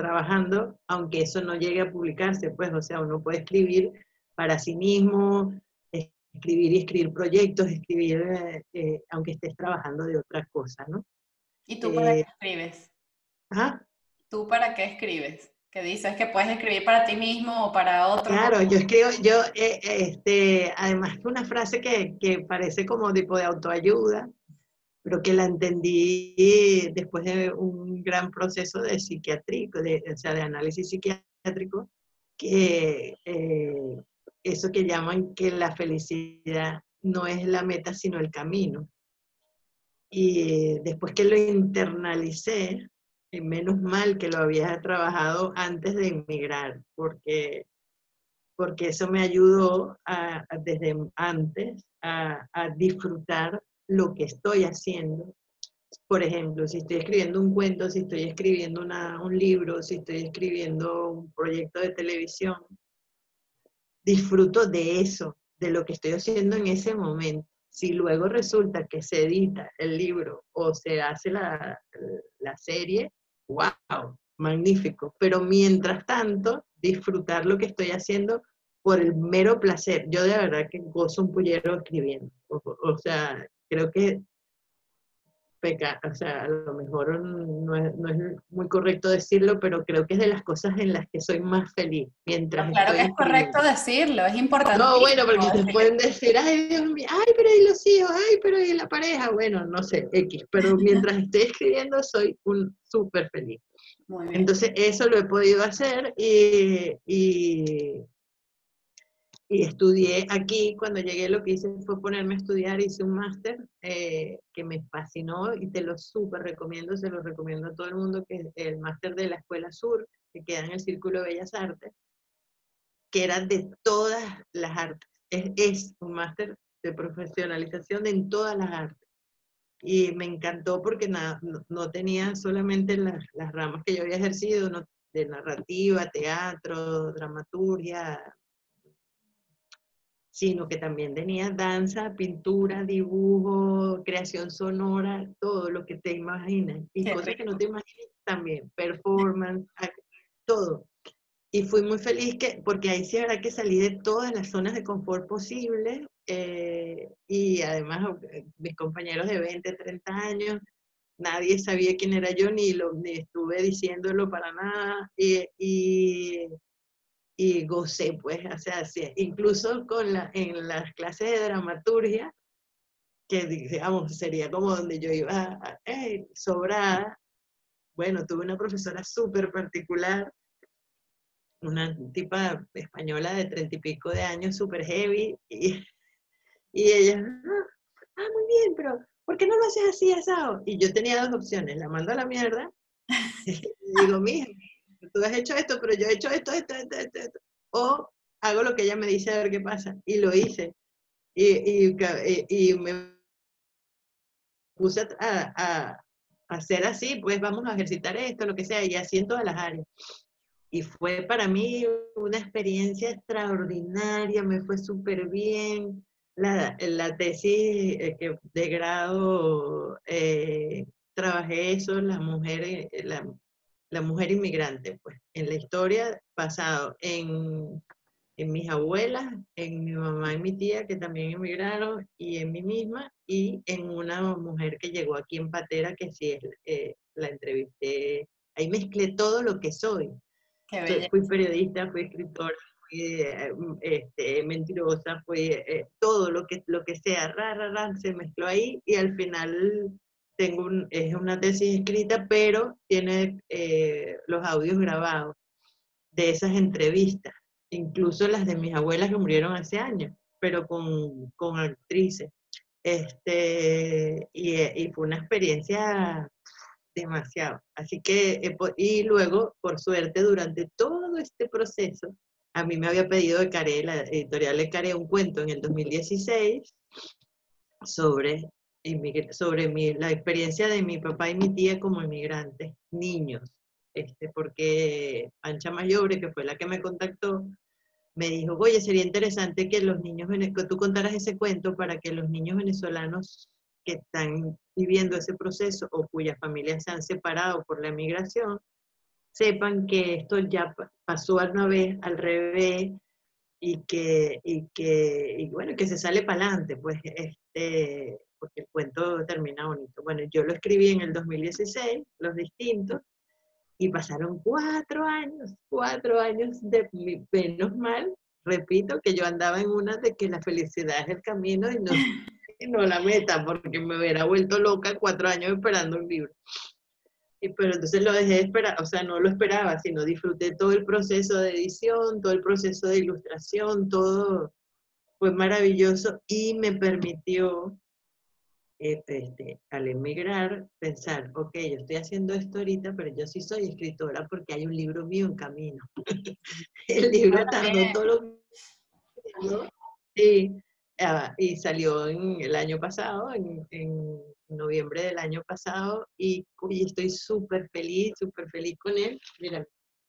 [0.00, 3.92] trabajando, aunque eso no llegue a publicarse, pues, o sea, uno puede escribir
[4.34, 5.54] para sí mismo,
[5.92, 11.04] escribir y escribir proyectos, escribir, eh, eh, aunque estés trabajando de otras cosas, ¿no?
[11.66, 12.90] ¿Y tú para qué escribes?
[13.50, 13.80] ¿Ah?
[14.28, 15.52] ¿Tú para qué escribes?
[15.70, 18.32] que dices que puedes escribir para ti mismo o para otro.
[18.32, 23.44] Claro, yo escribo, yo, eh, este, además una frase que, que, parece como tipo de
[23.44, 24.28] autoayuda,
[25.02, 30.42] pero que la entendí después de un gran proceso de psiquiátrico, de, o sea, de
[30.42, 31.90] análisis psiquiátrico,
[32.36, 34.02] que eh,
[34.42, 38.88] eso que llaman que la felicidad no es la meta, sino el camino.
[40.10, 42.88] Y después que lo internalicé,
[43.32, 47.66] menos mal que lo había trabajado antes de emigrar, porque,
[48.56, 55.34] porque eso me ayudó a, desde antes a, a, disfrutar lo que estoy haciendo.
[56.06, 61.10] Por ejemplo, si estoy escribiendo un cuento, si estoy escribiendo un libro, si estoy escribiendo
[61.10, 62.56] un proyecto de televisión,
[64.04, 67.48] disfruto de eso, de lo que estoy haciendo en ese momento.
[67.68, 71.78] Si luego resulta que se edita el libro o se hace la,
[72.38, 73.12] la serie,
[73.48, 75.14] wow, magnífico.
[75.18, 78.42] Pero mientras tanto, disfrutar lo que estoy haciendo
[78.82, 80.06] por el mero placer.
[80.08, 82.30] Yo de verdad que gozo un pullero escribiendo.
[82.48, 84.20] O, sea, creo que
[85.60, 90.06] peca, o sea, a lo mejor no es, no es, muy correcto decirlo, pero creo
[90.06, 92.08] que es de las cosas en las que soy más feliz.
[92.24, 94.78] Mientras claro que es correcto decirlo, es importante.
[94.78, 98.38] No, bueno, porque se pueden decir, ay Dios mío, ay, pero y los hijos, ay,
[98.42, 103.28] pero y la pareja, bueno, no sé, X, pero mientras estoy escribiendo soy un súper
[103.30, 103.60] feliz.
[104.32, 108.02] Entonces, eso lo he podido hacer y, y,
[109.50, 110.76] y, estudié aquí.
[110.78, 112.80] Cuando llegué, lo que hice fue ponerme a estudiar.
[112.80, 116.96] Hice un máster eh, que me fascinó y te lo súper recomiendo.
[116.96, 120.08] Se lo recomiendo a todo el mundo, que es el máster de la Escuela Sur,
[120.32, 121.92] que queda en el Círculo de Bellas Artes,
[123.10, 125.08] que era de todas las artes.
[125.30, 129.10] Es, es un máster de profesionalización en todas las artes
[129.82, 131.18] y me encantó porque no,
[131.68, 134.70] no, tenía solamente las, las, ramas que yo había ejercido,
[135.12, 138.22] de narrativa, teatro, dramaturgia,
[140.30, 147.10] sino que también tenía danza, pintura, dibujo, creación sonora, todo lo que te imaginas, y
[147.10, 149.66] cosas que no te imaginas también, performance,
[150.46, 150.86] todo.
[151.52, 154.74] Y fui muy feliz que, porque ahí sí era que salí de todas las zonas
[154.74, 158.16] de confort posibles eh, y además
[158.58, 160.60] mis compañeros de 20, 30 años,
[161.18, 166.46] nadie sabía quién era yo ni, lo, ni estuve diciéndolo para nada y, y,
[167.42, 168.82] y gocé pues, o sea,
[169.16, 172.34] incluso con la, en las clases de dramaturgia,
[173.26, 175.58] que digamos sería como donde yo iba
[176.34, 177.18] sobrada,
[177.94, 180.30] bueno, tuve una profesora súper particular
[181.62, 185.82] una tipa española de treinta y pico de años, súper heavy, y,
[186.72, 187.66] y ella, ah,
[188.16, 190.62] ah, muy bien, pero ¿por qué no lo haces así, asado?
[190.66, 192.70] Y yo tenía dos opciones, la mando a la mierda,
[193.46, 193.62] y
[194.04, 194.46] digo, mija,
[195.08, 197.38] tú has hecho esto, pero yo he hecho esto, esto, esto, esto,
[197.70, 198.10] o
[198.42, 200.74] hago lo que ella me dice a ver qué pasa, y lo hice,
[201.34, 201.96] y, y,
[202.48, 203.20] y me
[204.74, 206.04] puse a, a,
[206.48, 209.56] hacer así, pues vamos a ejercitar esto, lo que sea, y así en todas las
[209.56, 209.86] áreas.
[210.70, 211.86] Y fue para mí
[212.16, 216.04] una experiencia extraordinaria, me fue súper bien.
[216.36, 223.26] La, la, tesis eh, de grado eh, trabajé eso, la mujer, eh, la,
[223.90, 227.82] la, mujer inmigrante, pues, en la historia pasado en,
[228.36, 232.62] en mis abuelas, en mi mamá y mi tía que también emigraron, y en mí
[232.62, 238.28] misma, y en una mujer que llegó aquí en Patera, que sí es, la entrevisté,
[238.56, 240.10] ahí mezclé todo lo que soy.
[241.10, 242.54] Fui periodista, fui escritora,
[242.88, 247.94] fui eh, este, mentirosa, fui eh, todo lo que, lo que sea, ra, ra, ra,
[247.96, 249.90] se mezcló ahí y al final
[250.40, 255.36] tengo un, es una tesis escrita, pero tiene eh, los audios grabados
[256.12, 257.34] de esas entrevistas,
[257.68, 262.30] incluso las de mis abuelas que murieron hace años, pero con, con actrices.
[262.82, 266.26] Este, y, y, fue una experiencia
[266.94, 267.60] demasiado.
[267.74, 268.40] Así que,
[268.78, 272.16] y luego, por suerte, durante todo este proceso,
[272.54, 275.60] a mí me había pedido de Care, la editorial de Care, un cuento en el
[275.60, 276.74] 2016
[277.84, 278.50] sobre,
[279.30, 283.50] sobre mi, la experiencia de mi papá y mi tía como inmigrantes, niños.
[283.94, 287.44] Este, porque Ancha Mayobre, que fue la que me contactó,
[288.14, 292.12] me dijo, oye, sería interesante que los niños, que tú contaras ese cuento para que
[292.12, 293.48] los niños venezolanos
[293.84, 298.58] que están viviendo ese proceso o cuyas familias se han separado por la emigración,
[299.32, 302.92] sepan que esto ya pasó una vez al revés
[303.60, 308.66] y que, y que y bueno, que se sale para adelante, pues, este, porque el
[308.72, 310.02] cuento termina bonito.
[310.02, 313.00] Bueno, yo lo escribí en el 2016, los distintos,
[313.78, 316.88] y pasaron cuatro años, cuatro años de
[317.30, 318.12] menos mal,
[318.44, 321.92] repito, que yo andaba en una de que la felicidad es el camino y no,
[322.58, 326.32] y no la meta, porque me hubiera vuelto loca cuatro años esperando un libro.
[327.40, 330.72] Y, pero entonces lo dejé de esperar, o sea, no lo esperaba, sino disfruté todo
[330.72, 334.52] el proceso de edición, todo el proceso de ilustración, todo
[335.18, 337.78] fue maravilloso y me permitió,
[338.80, 344.26] este, al emigrar, pensar, ok, yo estoy haciendo esto ahorita, pero yo sí soy escritora
[344.28, 345.84] porque hay un libro mío en camino.
[346.88, 348.40] el libro tardó todo
[349.42, 349.68] lo
[350.14, 350.62] que...
[350.98, 357.08] Ah, y salió en el año pasado, en, en, noviembre del año pasado, y, estoy
[357.08, 359.20] súper feliz, súper feliz con él.
[359.38, 359.64] Mira.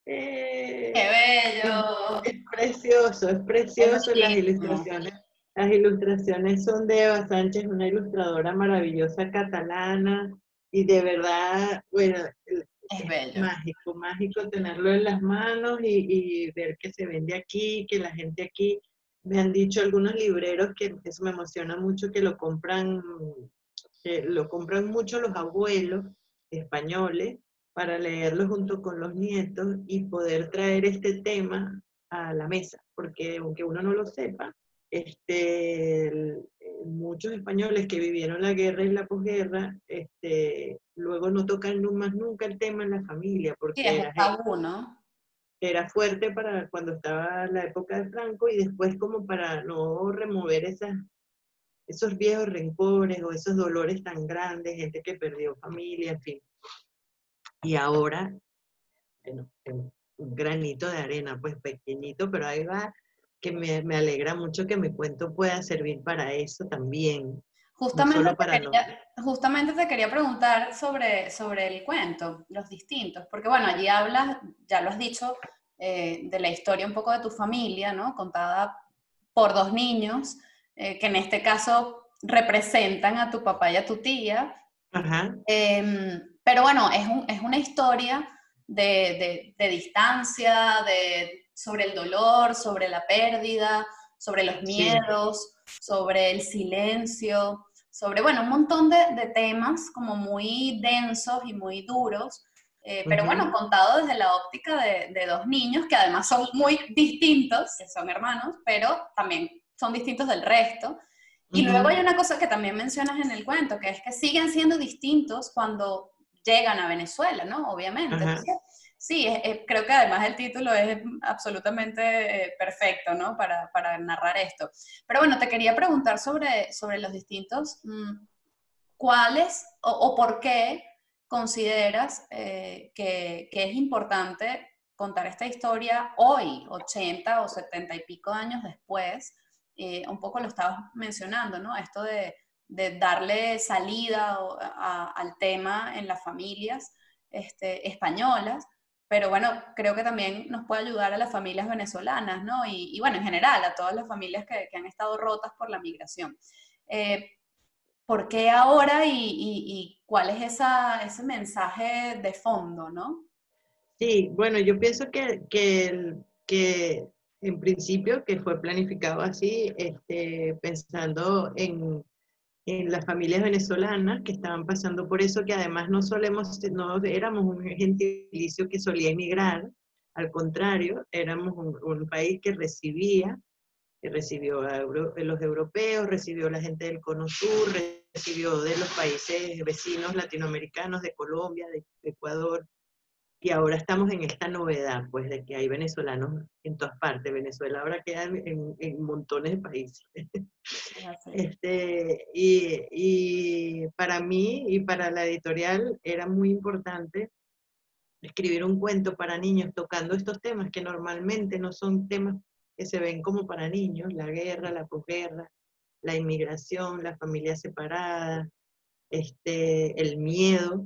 [0.06, 2.24] ¡Qué bello!
[2.24, 5.14] Es, precioso, es precioso las ilustraciones.
[5.56, 10.32] Las ilustraciones son de Eva Sánchez, una ilustradora maravillosa catalana,
[10.72, 13.42] y de verdad, bueno, es bello.
[13.42, 18.12] mágico, mágico tenerlo en las manos y, y ver que se vende aquí, que la
[18.12, 18.80] gente aquí
[19.24, 23.02] me han dicho algunos libreros que eso me emociona mucho, que lo compran,
[24.04, 26.06] que lo compran mucho los abuelos
[26.50, 27.40] españoles
[27.74, 33.38] para leerlo junto con los nietos y poder traer este tema a la mesa, porque
[33.38, 34.54] aunque uno no lo sepa,
[34.92, 36.44] este,
[36.86, 42.46] muchos españoles que vivieron la guerra y la posguerra, este, luego no tocan más nunca
[42.46, 45.02] el tema en la familia, porque sí, es tabú, ¿no?
[45.62, 50.66] era fuerte para cuando estaba la época de Franco y después como para no remover
[50.66, 50.98] esas,
[51.88, 56.42] esos viejos rencores o esos dolores tan grandes, gente que perdió familia, en fin.
[57.62, 58.36] Y ahora,
[59.24, 59.48] bueno,
[60.18, 62.92] un granito de arena, pues pequeñito, pero ahí va,
[63.42, 67.44] que me, me alegra mucho que mi cuento pueda servir para eso también.
[67.74, 73.66] Justamente, te quería, justamente te quería preguntar sobre, sobre el cuento, los distintos, porque bueno,
[73.66, 75.36] allí hablas, ya lo has dicho,
[75.80, 78.14] eh, de la historia un poco de tu familia, ¿no?
[78.14, 78.78] Contada
[79.34, 80.38] por dos niños,
[80.76, 84.56] eh, que en este caso representan a tu papá y a tu tía.
[85.48, 88.30] Em, pero bueno, es, un, es una historia
[88.68, 93.86] de, de, distancia, de, sobre el dolor, sobre la pérdida,
[94.18, 101.42] sobre los miedos, sobre el silencio, sobre, bueno, un montón de, temas como muy densos
[101.46, 102.44] y muy duros,
[102.84, 107.72] eh, pero bueno, contado desde la óptica de, dos niños que además son muy distintos,
[107.78, 110.98] que son hermanos, pero también son distintos del resto.
[111.54, 114.50] Y luego hay una cosa que también mencionas en el cuento, que es que siguen
[114.50, 116.12] siendo distintos cuando
[116.46, 117.72] llegan a Venezuela, ¿no?
[117.72, 118.24] Obviamente.
[119.02, 119.28] Sí,
[119.68, 123.36] creo que además el título es absolutamente eh, perfecto, ¿no?
[123.36, 124.70] Para, para, narrar esto.
[125.08, 128.28] Pero bueno, te quería preguntar sobre, sobre los distintos, mm,
[128.98, 130.84] ¿cuáles o, o, por qué
[131.28, 138.30] consideras eh, que, que, es importante contar esta historia hoy, 80 o 70 y pico
[138.32, 139.36] años después?
[139.78, 141.76] Eh, un poco lo estabas mencionando, ¿no?
[141.76, 142.36] Esto de,
[142.68, 144.38] de darle salida
[145.16, 146.94] al tema en las familias
[147.32, 148.68] este, españolas
[149.12, 152.66] pero bueno, creo que también nos puede ayudar a las familias venezolanas, ¿no?
[152.66, 156.38] Y, bueno, en general, a todas las familias que, han estado rotas por la migración.
[156.88, 157.30] Eh,
[158.06, 163.26] ¿Por qué ahora y, cuál es ese mensaje de fondo, no?
[164.00, 167.06] Sí, bueno, yo pienso que, que, que
[167.42, 172.02] en principio que fue planificado así, este, pensando en,
[172.66, 177.44] en las familias venezolanas que estaban pasando por eso, que además no solemos, no éramos
[177.44, 179.70] un gentilicio que solía emigrar,
[180.14, 183.40] al contrario, éramos un, país que recibía,
[184.02, 187.70] que recibió a los europeos, recibió a la gente del Cono Sur,
[188.14, 192.68] recibió de los países vecinos latinoamericanos, de Colombia, de Ecuador,
[193.44, 197.34] y ahora estamos en esta novedad, pues, de que hay venezolanos en todas partes.
[197.34, 200.06] Venezuela ahora queda en, montones de países.
[201.34, 207.32] este, y, y, para mí y para la editorial era muy importante
[208.22, 212.36] escribir un cuento para niños tocando estos temas que normalmente no son temas
[212.78, 215.50] que se ven como para niños, la guerra, la posguerra,
[216.04, 218.48] la inmigración, la familia separada,
[219.10, 220.86] este, el miedo,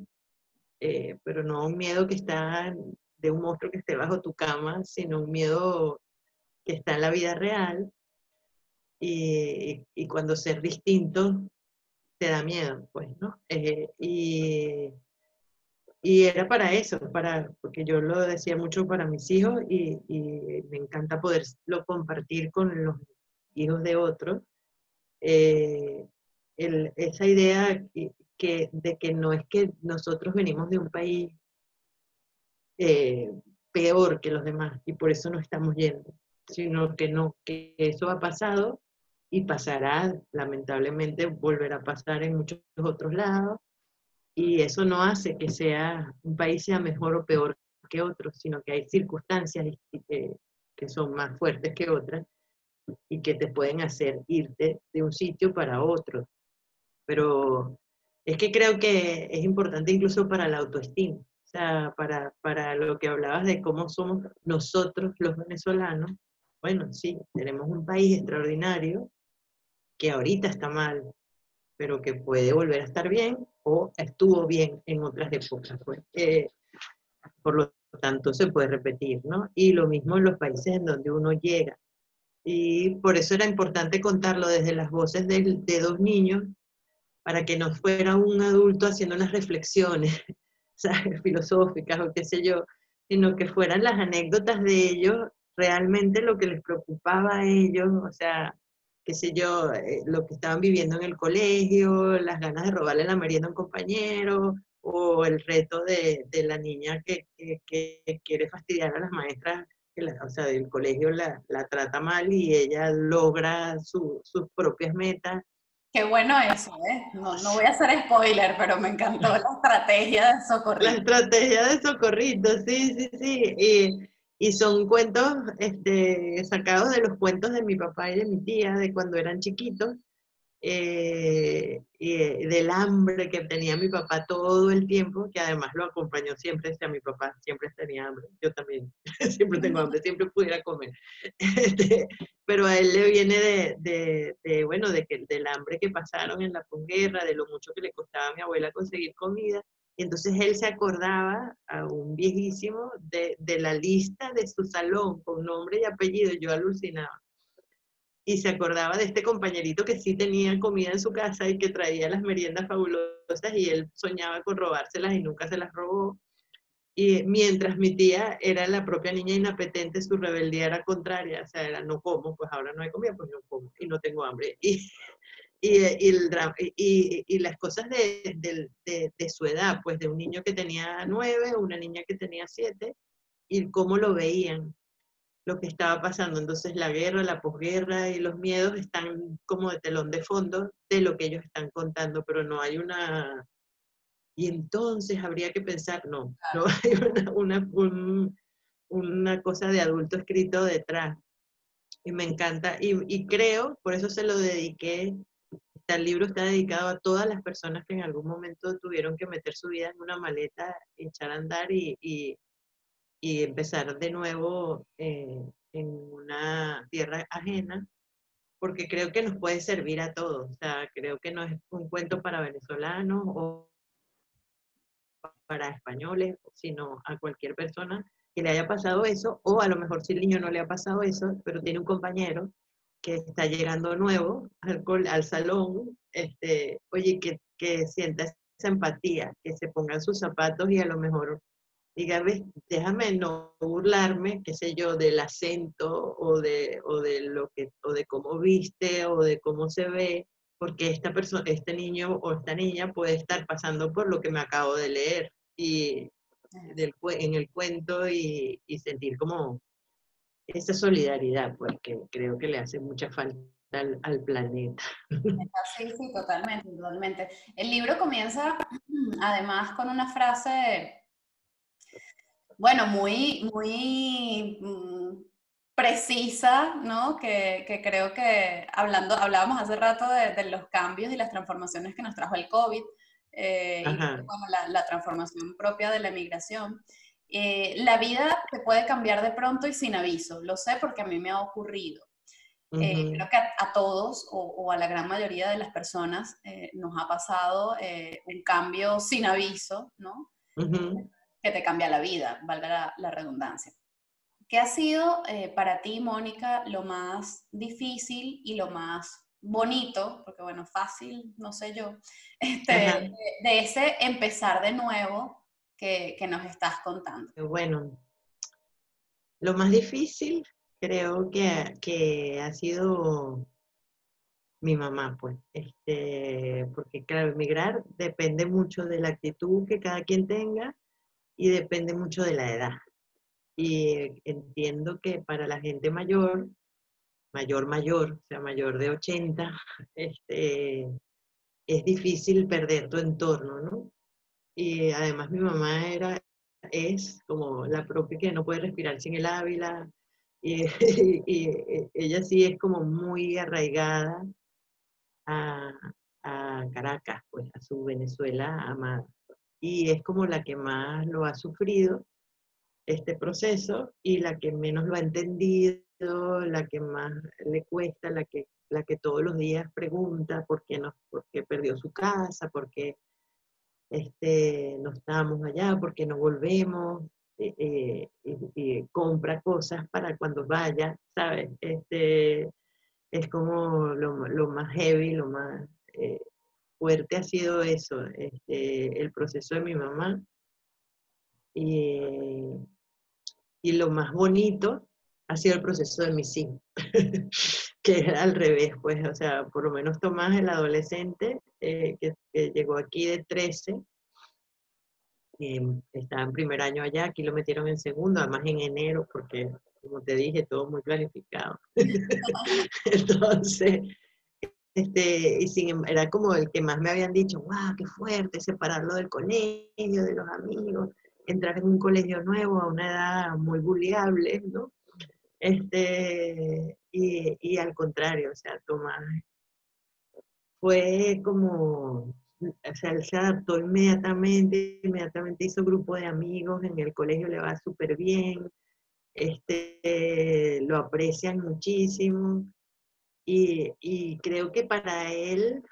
[0.86, 2.76] eh, pero no un miedo que está
[3.18, 6.00] de un monstruo que esté bajo tu cama, sino un miedo
[6.64, 7.92] que está en la vida real.
[9.00, 11.42] Y, y cuando ser distinto
[12.18, 13.40] te da miedo, pues, ¿no?
[13.50, 14.94] Eh, y,
[16.02, 20.64] y, era para eso, para, porque yo lo decía mucho para mis hijos y, y
[20.70, 22.96] me encanta poderlo compartir con los
[23.56, 24.44] hijos de otros.
[25.20, 26.08] Eh,
[26.58, 27.84] el, esa idea
[28.38, 31.34] que, de que no es que nosotros venimos de un país
[32.78, 33.32] eh,
[33.72, 36.14] peor que los demás y por eso no estamos yendo,
[36.48, 38.82] sino que no, que eso ha pasado
[39.30, 43.60] y pasará, lamentablemente volverá a pasar en muchos otros lados
[44.36, 47.58] y eso no hace que sea un país sea mejor o peor
[47.90, 50.34] que otros, sino que hay circunstancias que,
[50.76, 52.26] que son más fuertes que otras
[53.10, 56.28] y que te pueden hacer irte de un sitio para otro.
[57.06, 57.78] Pero
[58.26, 62.98] es que creo que es importante incluso para la autoestima, o sea, para, para lo
[62.98, 66.12] que hablabas de cómo somos nosotros los venezolanos.
[66.62, 69.12] Bueno, sí, tenemos un país extraordinario
[69.98, 71.04] que ahorita está mal,
[71.78, 75.80] pero que puede volver a estar bien o estuvo bien en otras épocas.
[75.86, 76.02] Pues.
[76.14, 76.50] Eh,
[77.44, 79.52] por lo tanto, se puede repetir, ¿no?
[79.54, 81.78] Y lo mismo en los países en donde uno llega.
[82.44, 86.44] Y por eso era importante contarlo desde las voces de, de dos niños
[87.26, 90.22] para que no fuera un adulto haciendo unas reflexiones
[91.24, 92.64] filosóficas o qué sé yo,
[93.10, 95.16] sino que fueran las anécdotas de ellos
[95.58, 98.56] realmente lo que les preocupaba a ellos, o sea,
[99.04, 103.06] qué sé yo, eh, lo que estaban viviendo en el colegio, las ganas de robarle
[103.06, 107.28] la merienda a un compañero, o el reto de, de la niña que,
[107.66, 109.66] que, quiere fastidiar a las maestras,
[110.24, 114.22] o sea, del colegio la, la trata mal y ella logra sus
[114.54, 115.42] propias metas.
[115.96, 117.06] Qué bueno eso, ¿eh?
[117.14, 120.92] No, no, voy a hacer spoiler, pero me encantó la estrategia de socorrito.
[120.92, 123.56] La estrategia de socorrito, sí, sí, sí.
[123.58, 128.44] Y, y, son cuentos este, sacados de los cuentos de mi papá y de mi
[128.44, 129.96] tía, de cuando eran chiquitos.
[130.62, 136.76] Eh, del hambre que tenía mi papá todo el tiempo, que además lo acompañó siempre,
[136.76, 138.92] sea, mi papá siempre tenía hambre, yo también
[139.40, 140.92] siempre tengo hambre, siempre pudiera comer,
[141.40, 142.08] este,
[142.46, 146.42] pero a él le viene de, de, de, bueno, de que, del hambre que pasaron
[146.42, 149.62] en la posguerra, de lo mucho que le costaba a mi abuela conseguir comida,
[149.98, 155.22] y entonces él se acordaba, a un viejísimo, de, de la lista de su salón
[155.22, 157.22] con nombre y apellido, yo alucinaba
[158.26, 161.70] y se acordaba de este compañerito que sí tenía comida en su casa y que
[161.70, 166.20] traía las meriendas fabulosas y él soñaba con robárselas y nunca se las robó.
[166.96, 171.68] Y mientras mi tía era la propia niña inapetente, su rebeldía era contraria, o sea,
[171.68, 174.58] era no como, pues ahora no hay comida, pues no como y no tengo hambre.
[174.60, 174.90] Y,
[175.62, 176.30] el,
[176.76, 181.06] y, y las cosas de, de, de, su edad, pues de un niño que tenía
[181.06, 182.96] nueve, una niña que tenía siete,
[183.48, 184.74] y cómo lo veían
[185.46, 186.40] lo que estaba pasando.
[186.40, 191.02] Entonces la guerra, la posguerra y los miedos están como de telón de fondo de
[191.02, 193.46] lo que ellos están contando, pero no hay una...
[194.38, 196.92] Y entonces habría que pensar, no, no hay
[197.34, 198.34] una,
[198.90, 201.18] una, cosa de adulto escrito detrás.
[202.04, 205.16] Y me encanta, y, y creo, por eso se lo dediqué,
[205.88, 209.56] este libro está dedicado a todas las personas que en algún momento tuvieron que meter
[209.56, 212.38] su vida en una maleta, echar a andar y, y
[213.26, 215.42] y empezar de nuevo eh,
[215.74, 217.84] en una tierra ajena,
[218.60, 220.52] porque creo que nos puede servir a todos.
[220.52, 223.68] O sea, creo que no es un cuento para venezolanos o
[225.48, 228.06] para españoles, sino a cualquier persona
[228.36, 230.68] que le haya pasado eso, o a lo mejor si el niño no le ha
[230.68, 232.52] pasado eso, pero tiene un compañero
[233.02, 239.58] que está llegando nuevo al, al salón, este, oye, que, que sienta esa empatía, que
[239.58, 241.42] se pongan sus zapatos y a lo mejor
[241.96, 242.24] diga,
[242.70, 247.94] déjame no burlarme, qué sé yo, del acento o de, o de lo que, o
[247.94, 250.28] de cómo viste o de cómo se ve,
[250.58, 254.40] porque esta persona, este niño o esta niña puede estar pasando por lo que me
[254.40, 256.10] acabo de leer y
[256.76, 259.60] del, en el cuento y, y sentir como
[260.48, 263.40] esa solidaridad, porque creo que le hace mucha falta
[263.76, 264.84] afecta al, planeta.
[265.78, 267.30] Sí, sí, totalmente, totalmente.
[267.56, 268.58] El libro comienza
[269.22, 271.05] además con una frase,
[272.58, 275.24] bueno, muy, muy mm,
[275.76, 277.18] precisa, ¿no?
[277.18, 282.16] Que, creo que hablando, hablábamos hace rato de, los cambios y las transformaciones que nos
[282.16, 282.84] trajo el COVID,
[283.34, 286.82] eh, y bueno, la, transformación propia de la emigración.
[287.28, 291.06] Eh, la vida se puede cambiar de pronto y sin aviso, lo sé porque a
[291.06, 292.04] mí me ha ocurrido.
[292.72, 296.42] Eh, creo que a, todos o, a la gran mayoría de las personas
[296.74, 297.78] nos ha pasado
[298.26, 300.30] un cambio sin aviso, ¿no?
[301.46, 303.72] Que te cambia la vida, valga la redundancia.
[304.50, 310.42] ¿Qué ha sido eh, para ti, Mónica, lo más difícil y lo más bonito, porque
[310.42, 312.00] bueno, fácil, no sé yo,
[312.40, 315.46] este, de, ese empezar de nuevo
[315.78, 317.32] que, nos estás contando?
[317.48, 317.96] Bueno,
[319.40, 320.44] lo más difícil
[320.82, 323.46] creo que, ha sido
[324.62, 330.26] mi mamá, pues, este, porque claro, emigrar depende mucho de la actitud que cada quien
[330.26, 330.76] tenga
[331.38, 332.72] y depende mucho de la edad.
[333.58, 336.50] Y entiendo que para la gente mayor,
[337.34, 339.52] mayor, mayor, o sea, mayor de 80,
[339.96, 340.90] este,
[341.68, 343.92] es difícil perder tu entorno, ¿no?
[344.58, 346.22] Y además mi mamá era,
[346.72, 349.90] es como la propia que no puede respirar sin el Ávila,
[350.42, 350.64] y,
[351.94, 354.24] ella sí es como muy arraigada
[355.26, 355.72] a,
[356.24, 359.06] a Caracas, pues a su Venezuela amada.
[359.60, 362.06] Y es como la que más lo ha sufrido
[362.86, 367.12] este proceso y la que menos lo ha entendido, la que más
[367.46, 371.78] le cuesta, la que, la que todos los días pregunta por qué, no, por perdió
[371.78, 372.98] su casa, por qué
[373.90, 377.04] este, no estamos allá, por qué no volvemos,
[377.38, 381.50] eh, eh, compra cosas para cuando vaya, ¿sabes?
[381.60, 382.50] Este,
[383.12, 386.20] es como lo, más heavy, lo más eh,
[386.78, 390.22] fuerte ha sido eso, este, el proceso de mi mamá.
[391.54, 392.42] Y,
[393.64, 394.88] lo más bonito
[395.28, 396.62] ha sido el proceso de mis hijos,
[397.82, 402.14] que era al revés, pues, o sea, por lo menos Tomás, el adolescente, eh, que,
[402.52, 403.82] llegó aquí de 13,
[405.40, 409.50] em, estaba en primer año allá, aquí lo metieron en segundo, además en enero, porque,
[409.82, 411.60] como te dije, todo muy planificado.
[412.86, 413.82] Entonces,
[414.76, 418.40] este, y sin, em, era como el que más me habían dicho, wow, qué fuerte,
[418.40, 420.90] separarlo del colegio, de los amigos
[421.28, 424.72] entrar en un colegio nuevo a una edad muy bulliable, ¿no?
[425.40, 429.04] Este, y, y al contrario, o sea, Tomás
[430.60, 436.94] fue como, o sea, él se adaptó inmediatamente, inmediatamente hizo grupo de amigos, en el
[436.94, 438.50] colegio le va súper bien,
[439.14, 442.46] este, lo aprecian muchísimo,
[443.26, 445.64] y, y, creo que para él,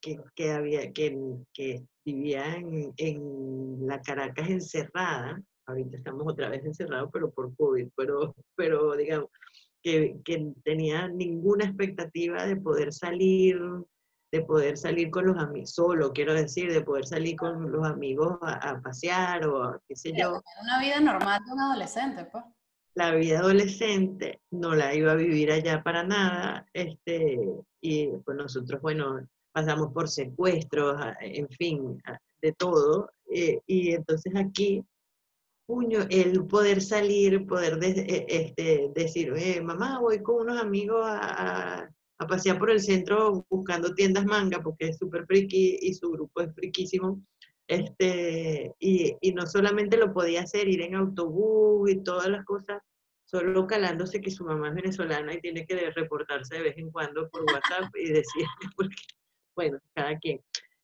[0.00, 1.18] que, que había, que,
[1.52, 8.34] que vivía en, la Caracas encerrada, ahorita estamos otra vez encerrados, pero por COVID, pero,
[8.54, 9.30] pero digamos,
[9.82, 13.58] que, que, tenía ninguna expectativa de poder salir,
[14.30, 18.38] de poder salir con los amigos, solo quiero decir, de poder salir con los amigos
[18.42, 20.40] a, pasear o qué sé yo.
[20.62, 22.44] Una vida normal de un adolescente, pues.
[23.00, 27.40] La vida adolescente no la iba a vivir allá para nada, este,
[27.80, 31.98] y pues nosotros, bueno, pasamos por secuestros, en fin,
[32.42, 33.10] de todo.
[33.32, 34.84] Eh, y entonces aquí,
[35.64, 41.88] puño, el poder salir, poder e, este, decir, eh, mamá, voy con unos amigos a,
[42.28, 46.54] pasear por el centro buscando tiendas manga, porque es súper friki y su grupo es
[46.54, 47.22] friquísimo.
[47.66, 52.82] Este, y, y no solamente lo podía hacer, ir en autobús y todas las cosas,
[53.30, 57.28] solo calándose que su mamá es venezolana y tiene que reportarse de vez en cuando
[57.30, 58.44] por WhatsApp y decir,
[58.76, 58.96] porque
[59.56, 60.40] bueno, cada quien.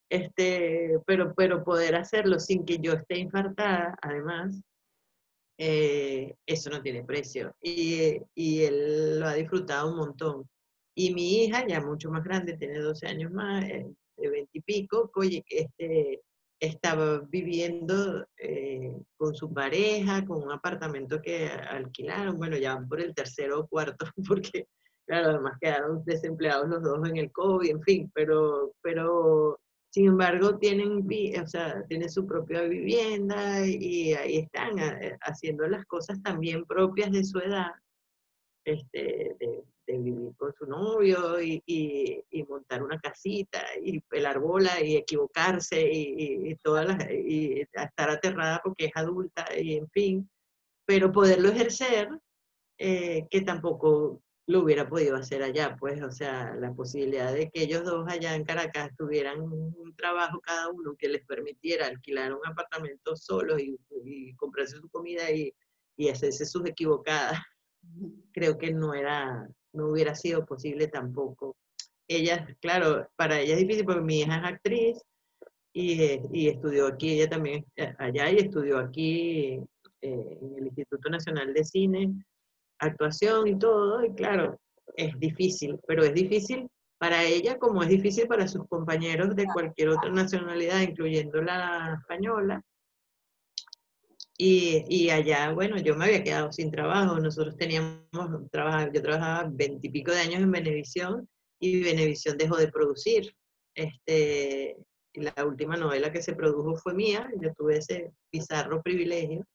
[0.09, 4.63] Este, pero, pero poder hacerlo sin que yo esté infartada, además,
[5.59, 7.53] eh, eso no tiene precio.
[7.61, 10.49] Y, y, él lo ha disfrutado un montón.
[10.95, 13.87] Y mi hija, ya mucho más grande, tiene 12 años más, eh,
[14.19, 16.23] de 20 y pico, oye, este,
[16.61, 23.15] estaba viviendo eh, con su pareja, con un apartamento que alquilaron, bueno, ya por el
[23.15, 24.67] tercero o cuarto, porque
[25.07, 30.59] Claro, además quedaron desempleados los dos en el COVID, en fin, pero, pero sin embargo
[30.59, 31.07] tienen,
[31.41, 37.13] o sea, tienen su propia vivienda y ahí están eh, haciendo las cosas también propias
[37.13, 37.71] de su edad,
[38.67, 39.65] este, de,
[39.99, 46.51] vivir con su novio y, y, montar una casita y pelar bola y equivocarse y,
[46.51, 50.29] y todas las, y estar aterrada porque es adulta y en fin,
[50.85, 52.09] pero poderlo ejercer,
[52.79, 57.63] eh, que tampoco lo hubiera podido hacer allá, pues, o sea, la posibilidad de que
[57.63, 62.47] ellos dos allá en Caracas tuvieran un trabajo cada uno que les permitiera alquilar un
[62.47, 63.79] apartamento solo y,
[64.37, 65.53] comprarse su comida y,
[65.97, 67.41] y, hacerse sus equivocadas,
[68.33, 71.57] creo que no era, no hubiera sido posible tampoco.
[72.09, 75.03] Ella, claro, para ella es difícil porque mi hija es actriz
[75.73, 79.61] y, y estudió aquí, ella también eh, allá y estudió aquí
[80.03, 82.15] eh, en el Instituto Nacional de Cine
[82.79, 84.59] actuación y todo, y claro,
[84.97, 86.69] es difícil, pero es difícil
[86.99, 92.63] para ella como es difícil para sus compañeros de cualquier otra nacionalidad, incluyendo la española.
[94.39, 98.05] Y, y allá, bueno, yo me había quedado sin trabajo, nosotros teníamos,
[98.51, 101.29] trabajo, yo trabajaba veintipico de años en Venevisión
[101.59, 103.35] y Venevisión dejó de producir.
[103.75, 104.77] Este,
[105.15, 109.47] la última novela que se produjo fue mía, yo tuve ese bizarro privilegio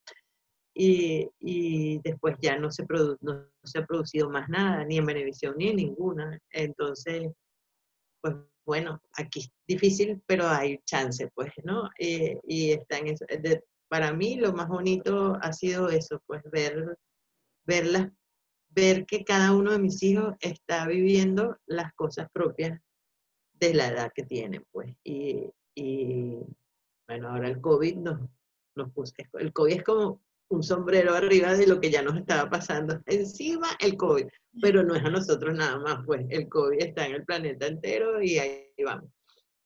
[0.73, 2.85] y, después ya no se,
[3.21, 6.39] no se ha producido más nada, ni en Venevisión ni en ninguna.
[6.51, 7.31] Entonces,
[8.21, 11.89] pues bueno, aquí es difícil, pero hay chance, pues, ¿no?
[11.99, 13.07] Eh, y está en
[13.91, 16.97] para mí lo más bonito ha sido eso, pues ver,
[17.65, 18.09] verlas,
[18.69, 22.79] ver que cada uno de mis hijos está viviendo las cosas propias
[23.55, 24.95] de la edad que tienen, pues.
[25.03, 26.37] Y, y
[27.05, 28.29] bueno, ahora el COVID nos,
[28.75, 32.49] nos puso, el COVID es como un sombrero arriba de lo que ya nos estaba
[32.49, 33.01] pasando.
[33.07, 34.27] Encima el COVID,
[34.61, 38.23] pero no es a nosotros nada más, pues el COVID está en el planeta entero
[38.23, 39.11] y ahí vamos.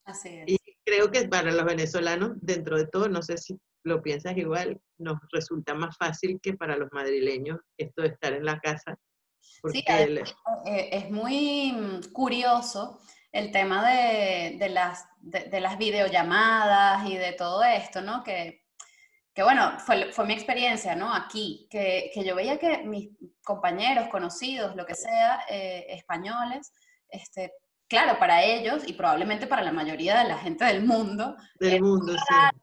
[0.04, 0.46] Así es.
[0.48, 4.82] Y creo que para los venezolanos, dentro de todo, no sé si lo piensas igual,
[4.98, 8.98] nos resulta más fácil que para los madrileños esto de estar en la casa.
[9.72, 13.00] sí, eh, es, muy mm, curioso
[13.32, 18.24] el tema de, de las, de, de, las videollamadas y de todo esto, ¿no?
[18.24, 18.66] Que
[19.36, 21.14] que bueno, fue, fue mi experiencia, ¿no?
[21.14, 23.10] Aquí, que, que, yo veía que mis
[23.44, 26.72] compañeros, conocidos, lo que sea, eh, españoles,
[27.10, 27.52] este,
[27.90, 32.14] claro, para ellos y probablemente para la mayoría de la gente del mundo, del mundo,
[32.14, 32.60] sí.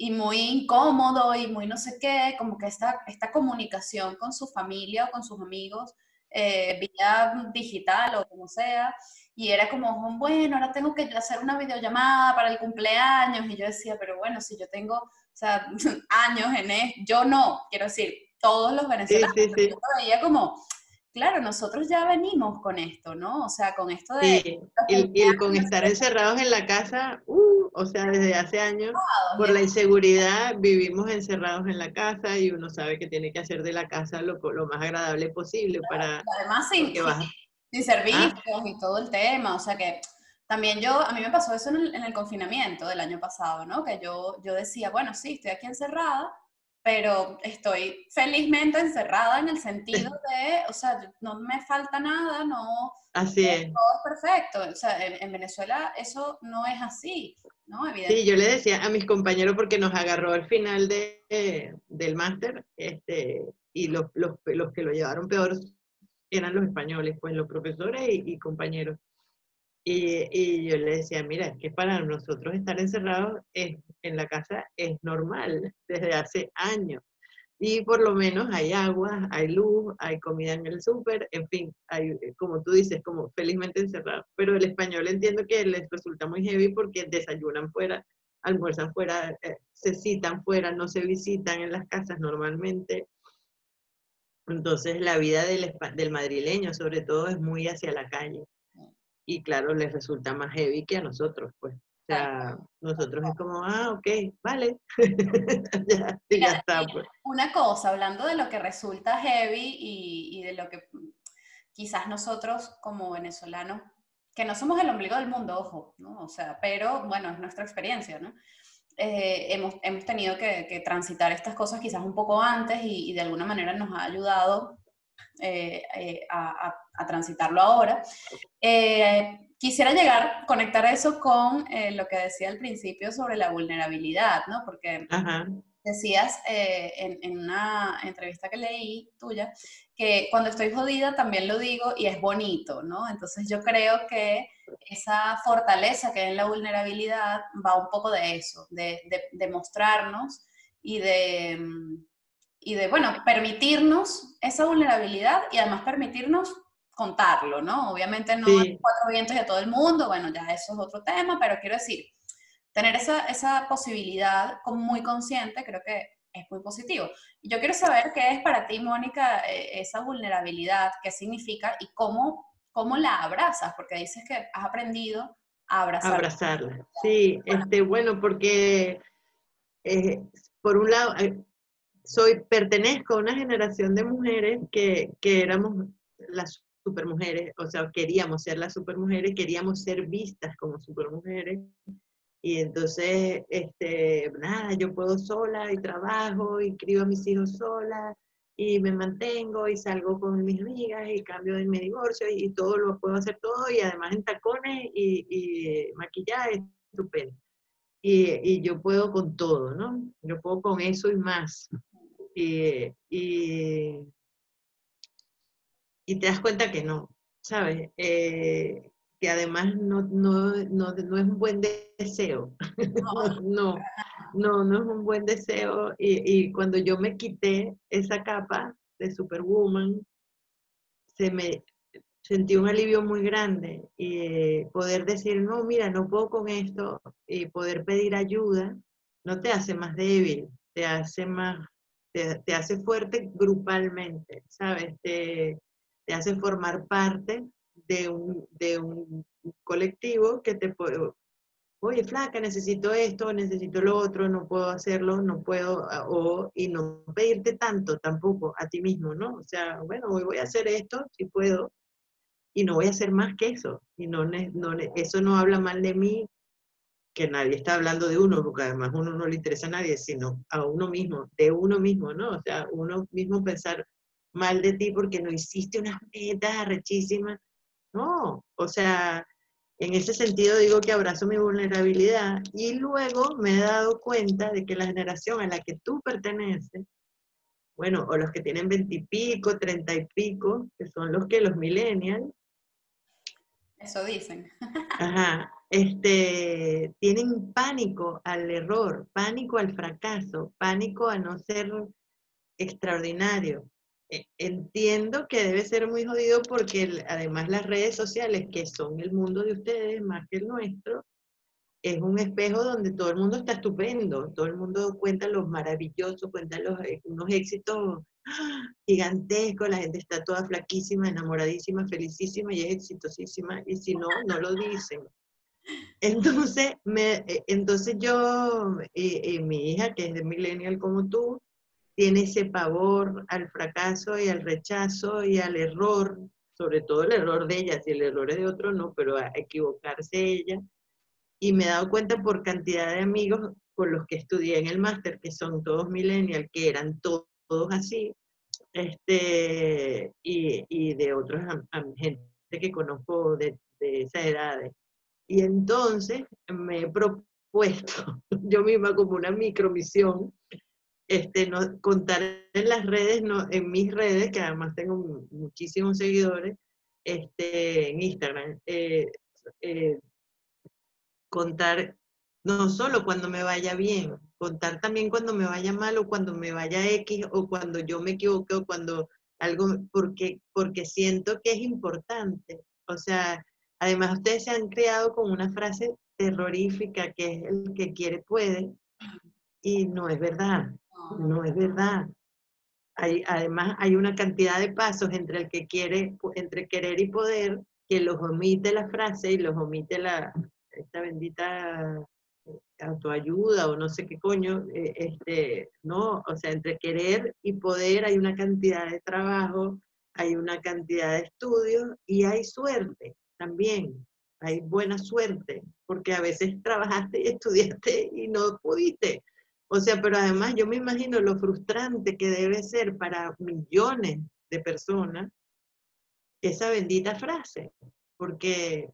[0.00, 4.46] Y muy incómodo y muy no sé qué, como que esta, esta comunicación con su
[4.46, 5.94] familia o con sus amigos
[6.30, 8.94] eh, vía digital o como sea,
[9.34, 13.66] y era como, bueno, ahora tengo que hacer una videollamada para el cumpleaños, y yo
[13.66, 15.66] decía, pero bueno, si yo tengo sea,
[16.28, 20.54] años en esto, yo no, quiero decir, todos los venezolanos, sí, sí, yo como,
[21.12, 23.44] claro, nosotros ya venimos con esto, ¿no?
[23.44, 24.60] O sea, con esto de...
[24.88, 28.92] y, con estar encerrados en la casa, uh, o sea, desde hace años,
[29.36, 33.62] por la inseguridad, vivimos encerrados en la casa y uno sabe que tiene que hacer
[33.62, 36.22] de la casa lo, lo más agradable posible para...
[36.38, 36.94] Además, sin,
[37.70, 40.00] sin servicios y todo el tema, o sea que
[40.50, 43.84] también yo, a mí me pasó eso en el, confinamiento del año pasado, ¿no?
[43.84, 46.32] Que yo, yo decía, bueno, sí, estoy aquí encerrada,
[46.82, 52.92] pero estoy felizmente encerrada en el sentido de, o sea, no me falta nada, no...
[53.12, 53.72] Así es.
[53.72, 54.70] Todo es perfecto.
[54.70, 57.80] O sea, en, Venezuela eso no es así, ¿no?
[58.06, 62.64] Sí, yo le decía a mis compañeros porque nos agarró al final de, del máster,
[62.76, 65.58] este, y los, los, los, que lo llevaron peor
[66.30, 68.96] eran los españoles, pues los profesores y compañeros.
[69.84, 74.98] Y, yo le decía, mira, es que para nosotros estar encerrados en la casa es
[75.02, 77.02] normal desde hace años.
[77.62, 81.74] Y por lo menos hay agua, hay luz, hay comida en el súper, en fin,
[81.88, 84.24] hay, como tú dices, como felizmente encerrados.
[84.34, 88.04] Pero el español entiendo que les resulta muy heavy porque desayunan fuera,
[88.42, 93.06] almuerzan fuera, eh, se citan fuera, no se visitan en las casas normalmente.
[94.46, 98.42] Entonces la vida del, del madrileño sobre todo es muy hacia la calle
[99.26, 101.74] y claro, les resulta más heavy que a nosotros, pues.
[101.74, 104.78] O sea, nosotros es como, ah, ok, vale.
[105.88, 106.82] ya, ya, está.
[106.92, 107.06] Pues.
[107.22, 110.88] Una cosa, hablando de lo que resulta heavy y, de lo que
[111.72, 113.82] quizás nosotros como venezolanos,
[114.34, 116.18] que no somos el ombligo del mundo, ojo, ¿no?
[116.20, 118.34] O sea, pero bueno, es nuestra experiencia, ¿no?
[118.96, 123.46] Eh, hemos, hemos, tenido que, transitar estas cosas quizás un poco antes y, de alguna
[123.46, 124.78] manera nos ha ayudado
[125.40, 126.74] eh, eh, a,
[127.06, 128.02] transitarlo ahora.
[128.60, 134.62] Eh, quisiera llegar, conectar eso con lo que decía al principio sobre la vulnerabilidad, ¿no?
[134.64, 135.06] Porque
[135.82, 139.50] decías en, en, una entrevista que leí tuya
[139.96, 143.08] que cuando estoy jodida también lo digo y es bonito, ¿no?
[143.08, 144.48] Entonces yo creo que
[144.88, 149.48] esa fortaleza que hay en la vulnerabilidad va un poco de eso, de, de, de
[149.48, 150.46] mostrarnos
[150.82, 152.04] y de mm,
[152.60, 156.54] y de, bueno, permitirnos esa vulnerabilidad y además permitirnos
[157.00, 157.92] contarlo, ¿no?
[157.92, 161.38] Obviamente no hay cuatro vientos de todo el mundo, bueno, ya eso es otro tema,
[161.40, 162.04] pero quiero decir,
[162.72, 167.08] tener esa, esa posibilidad muy consciente creo que es muy positivo.
[167.42, 172.44] Yo quiero saber qué es para ti, Mónica, eh, esa vulnerabilidad, qué significa y cómo,
[172.70, 175.38] cómo la abrazas, porque dices que has aprendido
[175.68, 176.16] a abrazarla.
[176.16, 179.00] Abrazarla, sí, bueno, este, bueno porque
[179.84, 180.20] eh,
[180.60, 181.34] por un lado, eh,
[182.04, 185.86] soy, pertenezco a una generación de mujeres que, que éramos
[186.18, 191.60] las supermujeres, o sea, queríamos ser las supermujeres, queríamos ser vistas como supermujeres,
[192.42, 198.14] y entonces, este, nada, yo puedo sola y trabajo y crío a mis hijos sola
[198.56, 202.76] y me mantengo y salgo con mis amigas y cambio de mi divorcio y, todo
[202.78, 207.36] lo puedo hacer todo y además en tacones y, y maquillaje, estupendo.
[208.02, 210.02] Y, yo puedo con todo, ¿no?
[210.22, 211.68] Yo puedo con eso y más.
[212.34, 212.92] Y,
[216.10, 217.08] y te das cuenta que no,
[217.40, 217.88] ¿sabes?
[217.96, 218.90] Eh,
[219.20, 222.52] que además no, no, no, no, es un buen deseo.
[223.42, 223.76] No.
[224.34, 225.94] no, no, es un buen deseo.
[225.98, 230.04] Y, y, cuando yo me quité esa capa de Superwoman,
[231.16, 231.62] se me
[232.22, 233.88] sentí un alivio muy grande.
[233.96, 238.76] Y eh, poder decir, no, mira, no puedo con esto, y poder pedir ayuda,
[239.24, 241.64] no te hace más débil, te hace más,
[242.12, 244.96] te, te hace fuerte grupalmente, ¿sabes?
[246.10, 247.46] Te hace formar parte
[247.86, 249.24] de un, de un
[249.62, 250.98] colectivo que te puede,
[251.78, 256.66] oye, flaca, necesito esto, necesito lo otro, no puedo hacerlo, no puedo, ah, o, y
[256.66, 259.36] no pedirte tanto tampoco a ti mismo, ¿no?
[259.36, 261.70] O sea, bueno, hoy voy a hacer esto, si puedo,
[262.56, 263.80] y no voy a hacer más que eso.
[263.96, 266.26] Y no, no, eso no habla mal de mí,
[267.14, 270.44] que nadie está hablando de uno, porque además uno no le interesa a nadie, sino
[270.50, 272.30] a uno mismo, de uno mismo, ¿no?
[272.30, 273.86] O sea, uno mismo pensar
[274.32, 277.40] mal de ti porque no hiciste unas metas arrechísimas
[277.92, 279.26] no, o sea,
[279.78, 284.64] en ese sentido digo que abrazo mi vulnerabilidad y luego me he dado cuenta de
[284.64, 286.86] que la generación a la que tú perteneces,
[287.76, 292.30] bueno, o los que tienen veintipico, treinta y pico, que son los que los millennials.
[293.78, 294.52] Eso dicen.
[295.00, 301.72] Ajá, este, tienen pánico al error, pánico al fracaso, pánico a no ser
[302.58, 303.64] extraordinario.
[304.10, 309.12] E, entiendo que debe ser muy jodido porque además las redes sociales, que son el
[309.12, 311.04] mundo de ustedes más que el nuestro,
[311.82, 316.30] es un espejo donde todo el mundo está estupendo, todo el mundo cuenta los maravillosos,
[316.30, 318.02] cuenta los, eh, unos éxitos
[318.86, 324.40] gigantescos, la gente está toda flaquísima, enamoradísima, felicísima y es exitosísima, y si no, no
[324.40, 325.00] lo dicen.
[326.00, 331.40] Entonces, me, eh, entonces yo y, y mi hija, que es de millennial como tú,
[332.00, 336.18] tiene ese pavor al fracaso y al rechazo y al error,
[336.56, 339.30] sobre todo el error de ella, si el error es de otro no, pero a
[339.34, 340.62] equivocarse ella.
[341.42, 344.78] Y me he dado cuenta por cantidad de amigos con los que estudié en el
[344.78, 347.26] máster, que son todos millennials, que eran todos,
[347.70, 348.14] así,
[348.72, 351.42] este, y, y de otros
[351.98, 354.72] gente que conozco de, de esas edades.
[355.28, 360.32] Y entonces me he propuesto yo misma como una micromisión
[361.10, 366.56] este, no, contar en las redes, no, en mis redes, que además tengo muchísimos seguidores,
[367.04, 369.10] este, en Instagram, eh,
[369.60, 369.98] eh,
[371.28, 371.96] contar
[372.44, 376.52] no solo cuando me vaya bien, contar también cuando me vaya mal o cuando me
[376.52, 379.08] vaya X o cuando yo me equivoque o cuando
[379.40, 382.60] algo, porque, porque siento que es importante.
[382.86, 383.44] O sea,
[383.80, 388.72] además ustedes se han creado con una frase terrorífica que es el que quiere puede
[389.60, 390.72] y no es verdad.
[391.18, 392.08] No es verdad.
[392.96, 397.60] Hay, además, hay una cantidad de pasos entre el que quiere, entre querer y poder,
[397.88, 400.32] que los omite la frase y los omite la,
[400.70, 402.06] esta bendita
[402.46, 407.54] eh, autoayuda o no sé qué coño, eh, este, no, o sea, entre querer y
[407.54, 409.80] poder hay una cantidad de trabajo,
[410.14, 414.06] hay una cantidad de estudios y hay suerte también,
[414.40, 419.22] hay buena suerte, porque a veces trabajaste y estudiaste y no pudiste,
[419.72, 424.18] o sea, pero además yo me imagino lo frustrante que debe ser para millones
[424.50, 425.30] de personas
[426.42, 427.72] esa bendita frase,
[428.16, 428.90] porque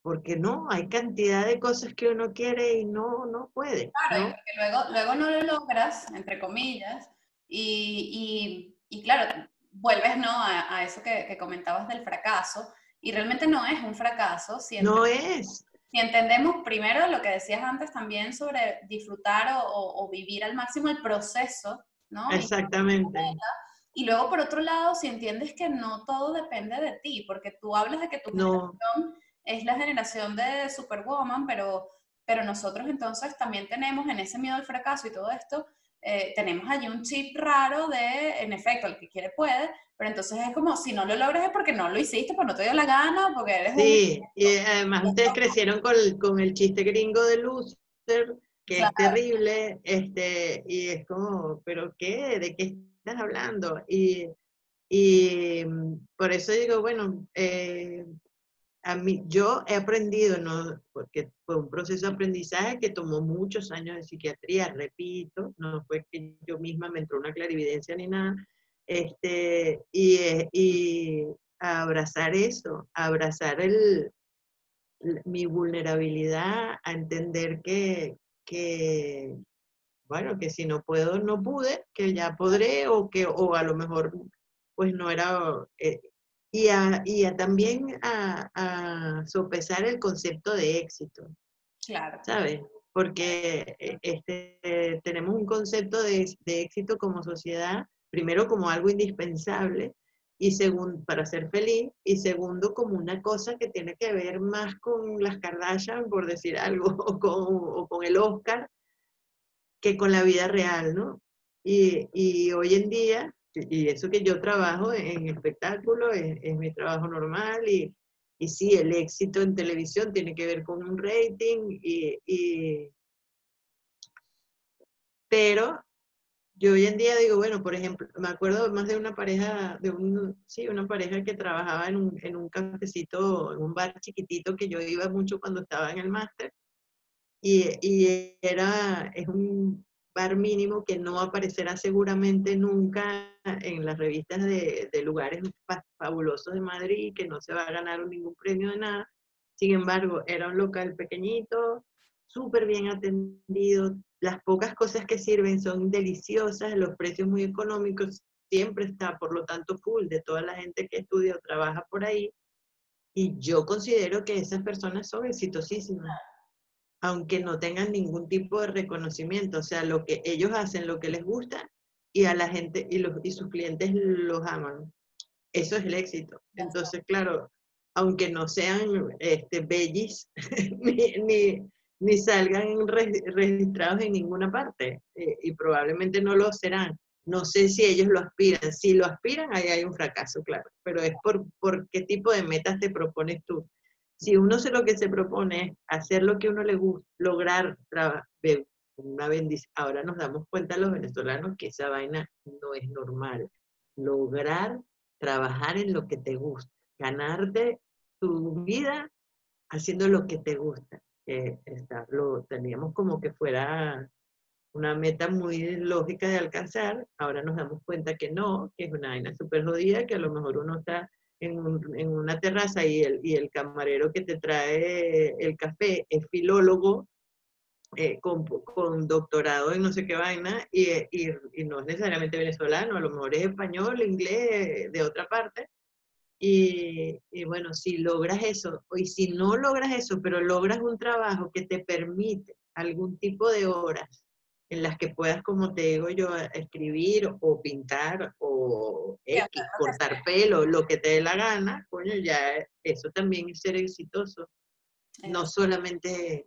[0.00, 3.90] porque no, hay cantidad de cosas que uno quiere y no, no puede.
[4.08, 7.10] Claro, porque luego, luego no lo logras, entre comillas,
[7.48, 10.30] y, y, y claro, vuelves ¿no?
[10.30, 14.58] a, a eso que, que, comentabas del fracaso, y realmente no es un fracaso.
[14.80, 15.65] no es.
[15.90, 21.00] Si entendemos primero lo que decías antes también sobre disfrutar o, vivir al máximo el
[21.00, 22.30] proceso, ¿no?
[22.30, 23.20] Exactamente.
[23.94, 27.74] Y luego, por otro lado, si entiendes que no todo depende de ti, porque tú
[27.74, 31.88] hablas de que tu generación es la generación de Superwoman, pero,
[32.26, 35.66] pero nosotros entonces también tenemos en ese miedo al fracaso y todo esto,
[36.08, 40.38] eh, tenemos allí un chip raro de, en efecto, el que quiere puede, pero entonces
[40.46, 42.74] es como, si no lo logras es porque no lo hiciste, porque no te dio
[42.74, 47.24] la gana, porque eres Sí, y además ustedes crecieron con el, con el chiste gringo
[47.24, 52.38] de loser, que es terrible, este, y es como, ¿pero qué?
[52.38, 53.82] ¿De qué estás hablando?
[53.88, 54.28] Y,
[54.88, 55.64] y
[56.16, 58.06] por eso digo, bueno, eh,
[58.86, 60.80] a mí, yo he aprendido, ¿no?
[60.92, 66.06] porque fue un proceso de aprendizaje que tomó muchos años de psiquiatría, repito, no fue
[66.12, 68.36] que yo misma me entró una clarividencia ni nada,
[68.86, 70.18] este, y,
[70.52, 71.26] y
[71.58, 74.12] abrazar eso, abrazar el,
[75.24, 79.34] mi vulnerabilidad, a entender que, que,
[80.08, 83.74] bueno, que si no puedo, no pude, que ya podré, o que, o a lo
[83.74, 84.12] mejor,
[84.76, 86.00] pues no era, eh,
[86.56, 91.28] y, a, y a también a, a, sopesar el concepto de éxito.
[91.84, 92.18] Claro.
[92.24, 92.62] ¿Sabes?
[92.94, 99.92] Porque eh, este, tenemos un concepto de, de, éxito como sociedad, primero como algo indispensable,
[100.38, 104.76] y segundo, para ser feliz, y segundo, como una cosa que tiene que ver más
[104.76, 108.70] con las Kardashian, por decir algo, o con, o con el Oscar,
[109.82, 111.20] que con la vida real, ¿no?
[111.62, 113.35] Y, y hoy en día
[113.70, 117.94] y eso que yo trabajo en espectáculo es, es mi trabajo normal y,
[118.38, 122.90] y, sí, el éxito en televisión tiene que ver con un rating y, y,
[125.28, 125.80] pero
[126.54, 129.90] yo hoy en día digo, bueno, por ejemplo, me acuerdo más de una pareja, de
[129.90, 134.56] un, sí, una pareja que trabajaba en un, en un cafecito, en un bar chiquitito
[134.56, 136.52] que yo iba mucho cuando estaba en el máster
[137.40, 139.85] y, y era, es un
[140.16, 145.42] bar mínimo que no aparecerá seguramente nunca en las revistas de, de lugares
[145.98, 149.08] fabulosos de Madrid, que no se va a ganar ningún premio de nada.
[149.56, 151.84] Sin embargo, era un local pequeñito,
[152.26, 158.86] súper bien atendido, las pocas cosas que sirven son deliciosas, los precios muy económicos, siempre
[158.86, 162.32] está, por lo tanto, full de toda la gente que estudia o trabaja por ahí.
[163.14, 166.18] Y yo considero que esas personas son exitosísimas
[167.00, 169.58] aunque no tengan ningún tipo de reconocimiento.
[169.58, 171.70] O sea, lo que ellos hacen, lo que les gusta,
[172.12, 174.92] y a la gente y, los, y sus clientes los aman.
[175.52, 176.40] Eso es el éxito.
[176.54, 177.50] Entonces, claro,
[177.94, 180.28] aunque no sean este, bellis,
[180.80, 181.62] ni,
[182.00, 186.98] ni, salgan registrados en ninguna parte, eh, y probablemente no lo serán.
[187.26, 188.72] No sé si ellos lo aspiran.
[188.72, 190.70] Si lo aspiran, ahí hay un fracaso, claro.
[190.84, 193.66] Pero es por, por qué tipo de metas te propones tú
[194.16, 197.78] si uno se lo que se propone es hacer lo que uno le gusta, lograr
[198.96, 203.50] una bendición, ahora nos damos cuenta los venezolanos que esa vaina no es normal.
[203.96, 204.80] Lograr
[205.18, 207.80] trabajar en lo que te gusta, ganarte
[208.20, 209.10] tu vida
[209.70, 211.00] haciendo lo que te gusta.
[211.26, 214.08] está, lo teníamos como que fuera
[214.72, 219.08] una meta muy lógica de alcanzar, ahora nos damos cuenta que no, que es una
[219.08, 221.10] vaina súper jodida, que a lo mejor uno está
[221.40, 227.06] en, una terraza y el, y el, camarero que te trae el café es filólogo
[227.96, 232.36] eh, con, con, doctorado en no sé qué vaina y, y, y, no es necesariamente
[232.36, 235.68] venezolano, a lo mejor es español, inglés, de otra parte.
[236.38, 241.50] Y, y bueno, si logras eso, y si no logras eso, pero logras un trabajo
[241.54, 244.25] que te permite algún tipo de horas
[244.68, 249.18] en las que puedas, como te digo yo, escribir o pintar o
[249.78, 252.38] cortar pelo, lo que te dé la gana, coño, ya
[252.82, 254.48] eso también es ser exitoso.
[255.28, 256.46] No solamente,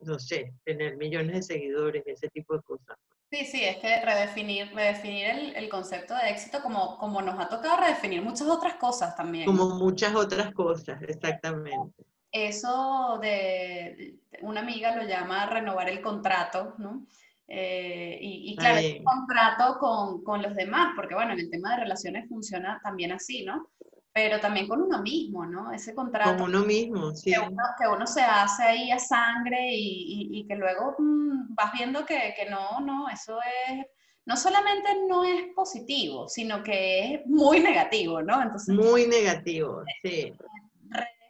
[0.00, 2.96] no sé, tener millones de seguidores, ese tipo de cosas.
[3.30, 7.48] Sí, sí, es que redefinir, redefinir el, el, concepto de éxito como, como nos ha
[7.48, 9.46] tocado redefinir muchas otras cosas también.
[9.46, 17.06] Como muchas otras cosas, exactamente eso de, una amiga lo llama renovar el contrato, ¿no?
[17.46, 21.82] Eh, y, claro, el contrato con, con, los demás, porque bueno, en el tema de
[21.82, 23.68] relaciones funciona también así, ¿no?
[24.14, 25.70] Pero también con uno mismo, ¿no?
[25.70, 26.44] Ese contrato.
[26.44, 27.32] Con uno mismo, sí.
[27.32, 31.72] Que uno, que uno se hace ahí a sangre y, y, que luego mmm, vas
[31.72, 33.84] viendo que, que no, no, eso es
[34.24, 38.40] no solamente no es positivo, sino que es muy negativo, ¿no?
[38.40, 40.32] Entonces, muy negativo, sí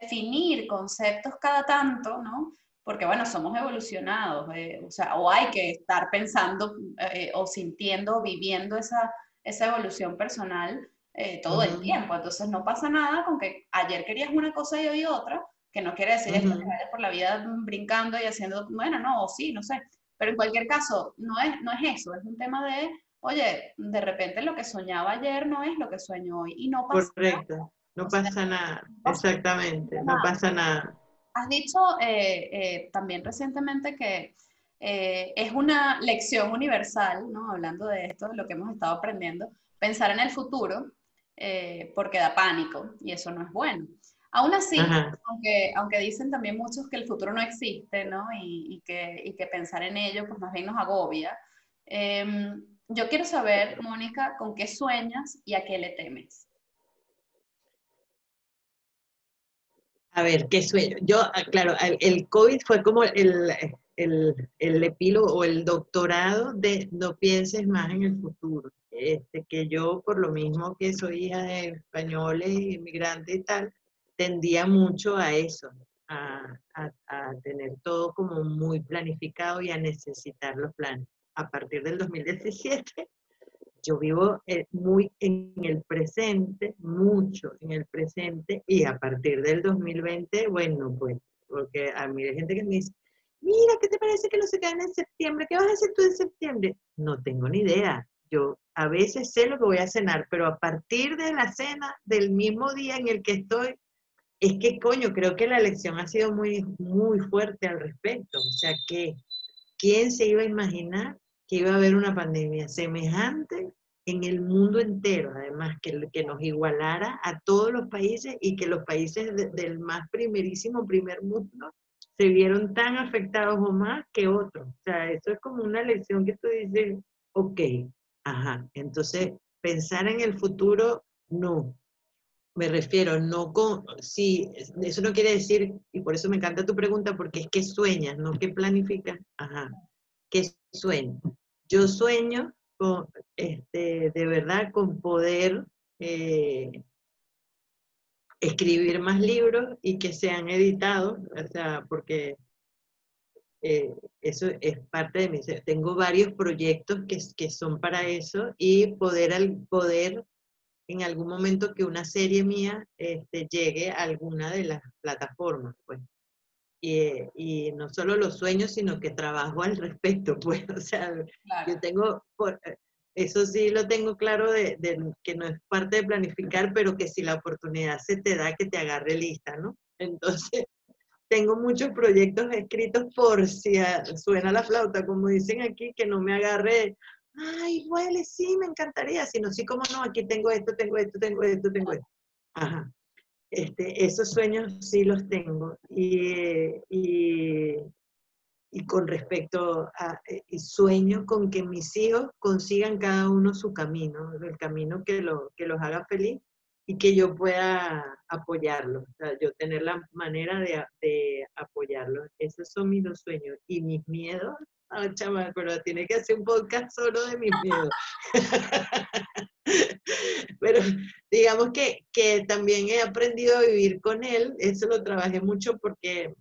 [0.03, 2.53] definir conceptos cada tanto, ¿no?
[2.85, 8.21] Porque bueno, somos evolucionados, eh, o sea, o hay que estar pensando eh, o sintiendo,
[8.21, 12.15] viviendo esa, esa evolución personal eh, todo el tiempo.
[12.15, 15.95] Entonces no pasa nada con que ayer querías una cosa y hoy otra, que no
[15.95, 19.63] quiere decir que vayas por la vida brincando y haciendo, bueno, no, o sí, no
[19.63, 19.81] sé.
[20.19, 22.91] Pero en cualquier caso, no es, no es eso, es un tema de,
[23.21, 26.87] oye, de repente lo que soñaba ayer no es lo que sueño hoy y no
[26.89, 27.73] pasa Correcto.
[27.95, 30.99] No pasa nada, exactamente, no pasa nada.
[31.35, 34.35] Has dicho eh, eh, también recientemente que
[34.81, 37.51] eh, es una lección universal, ¿no?
[37.51, 40.93] Hablando de esto, lo que hemos estado aprendiendo, pensar en el futuro,
[41.95, 43.87] porque da pánico y eso no es bueno.
[44.31, 48.25] Aún así, aunque, aunque dicen también muchos que el futuro no existe, ¿no?
[48.41, 51.37] Y, que, y que, pensar en ello, pues más bien nos agobia.
[51.85, 56.49] Em, yo quiero saber, Mónica, ¿con qué sueñas y a qué le temes?
[60.13, 60.97] A ver, ¿qué sueño?
[61.01, 63.51] Yo, ah, claro, el COVID fue como el,
[63.97, 68.71] el, el epílogo o el doctorado de no pienses más en el futuro.
[68.91, 73.75] Este, que yo, por lo mismo que soy hija de españoles, inmigrantes y tal,
[74.17, 75.71] tendía mucho a eso,
[76.09, 81.09] a, a, tener todo como muy planificado y a necesitar los planes.
[81.35, 83.09] A partir del 2017,
[83.83, 89.63] yo vivo eh, muy en el presente, mucho en el presente, y a partir del
[89.63, 91.19] 2020, bueno, pues,
[91.49, 92.93] porque a mí hay gente que me dice,
[93.41, 95.47] mira, ¿qué te parece que lo se caen en septiembre?
[95.49, 96.77] ¿Qué vas a hacer tú en septiembre?
[96.97, 98.07] No tengo ni idea.
[98.31, 101.95] Yo a veces sé lo que voy a cenar, pero a partir de la cena
[102.05, 103.75] del mismo día en el que estoy,
[104.41, 108.39] es que coño, creo que la elección ha sido muy, muy fuerte al respecto.
[108.39, 109.15] O sea, que
[109.77, 111.19] ¿quién se iba a imaginar
[111.53, 113.75] que iba a haber una pandemia semejante
[114.07, 118.67] en el mundo entero, además, que, que nos igualara a todos los países y que
[118.67, 121.75] los países del más primerísimo primer mundo
[122.17, 124.67] se vieron tan afectados o más que otros.
[124.67, 126.99] O sea, eso es como una lección que tú dices,
[127.35, 127.61] ok,
[128.25, 131.77] ajá, entonces pensar en el futuro, no.
[132.55, 134.51] Me refiero, no con, sí,
[134.81, 138.17] eso no quiere decir, y por eso me encanta tu pregunta, porque es que sueñas,
[138.17, 139.71] no que planificas, ajá,
[140.31, 141.21] ¿qué sueño?
[141.73, 145.65] Yo sueño con, este, de verdad, con poder
[145.99, 146.85] eh,
[148.41, 152.37] escribir más libros y que sean editados, o sea, porque
[153.63, 155.41] eh, eso es parte de mí.
[155.65, 159.33] Tengo varios proyectos que, que son para eso y poder,
[159.71, 160.27] poder
[160.89, 166.01] en algún momento que una serie mía este, llegue a alguna de las plataformas, pues.
[166.85, 170.65] Y, y, no solo los sueños, sino que trabajo al respecto, pues.
[170.69, 171.15] O sea,
[171.67, 172.61] yo tengo, por,
[173.15, 174.79] eso sí lo tengo claro de,
[175.23, 178.67] que no es parte de planificar, pero que si la oportunidad se te da, que
[178.67, 179.77] te agarre lista, ¿no?
[179.99, 180.65] Entonces,
[181.29, 183.75] tengo muchos proyectos escritos por si
[184.17, 186.97] suena la flauta, como dicen aquí, que no me agarre,
[187.35, 191.43] ay, huele, sí, me encantaría, sino sí, como no, aquí tengo esto, tengo esto, tengo
[191.43, 192.07] esto, tengo esto.
[192.55, 192.91] Ajá.
[193.53, 195.79] Este, esos sueños sí los tengo.
[195.91, 197.77] Y, y,
[198.87, 204.33] con respecto a eh, y sueño con que mis hijos consigan cada uno su camino,
[204.43, 206.41] el camino que, lo, que los haga feliz
[206.87, 209.05] y que yo pueda apoyarlos,
[209.41, 212.29] yo tener la manera de, de apoyarlos.
[212.39, 213.59] Esos son mis dos sueños.
[213.67, 214.57] Y mis miedos,
[214.89, 217.91] ah, chaval, pero tiene que hacer un podcast solo de mis miedos.
[220.61, 220.81] pero
[221.31, 226.35] digamos que, que también he aprendido a vivir con él, eso lo trabajé mucho porque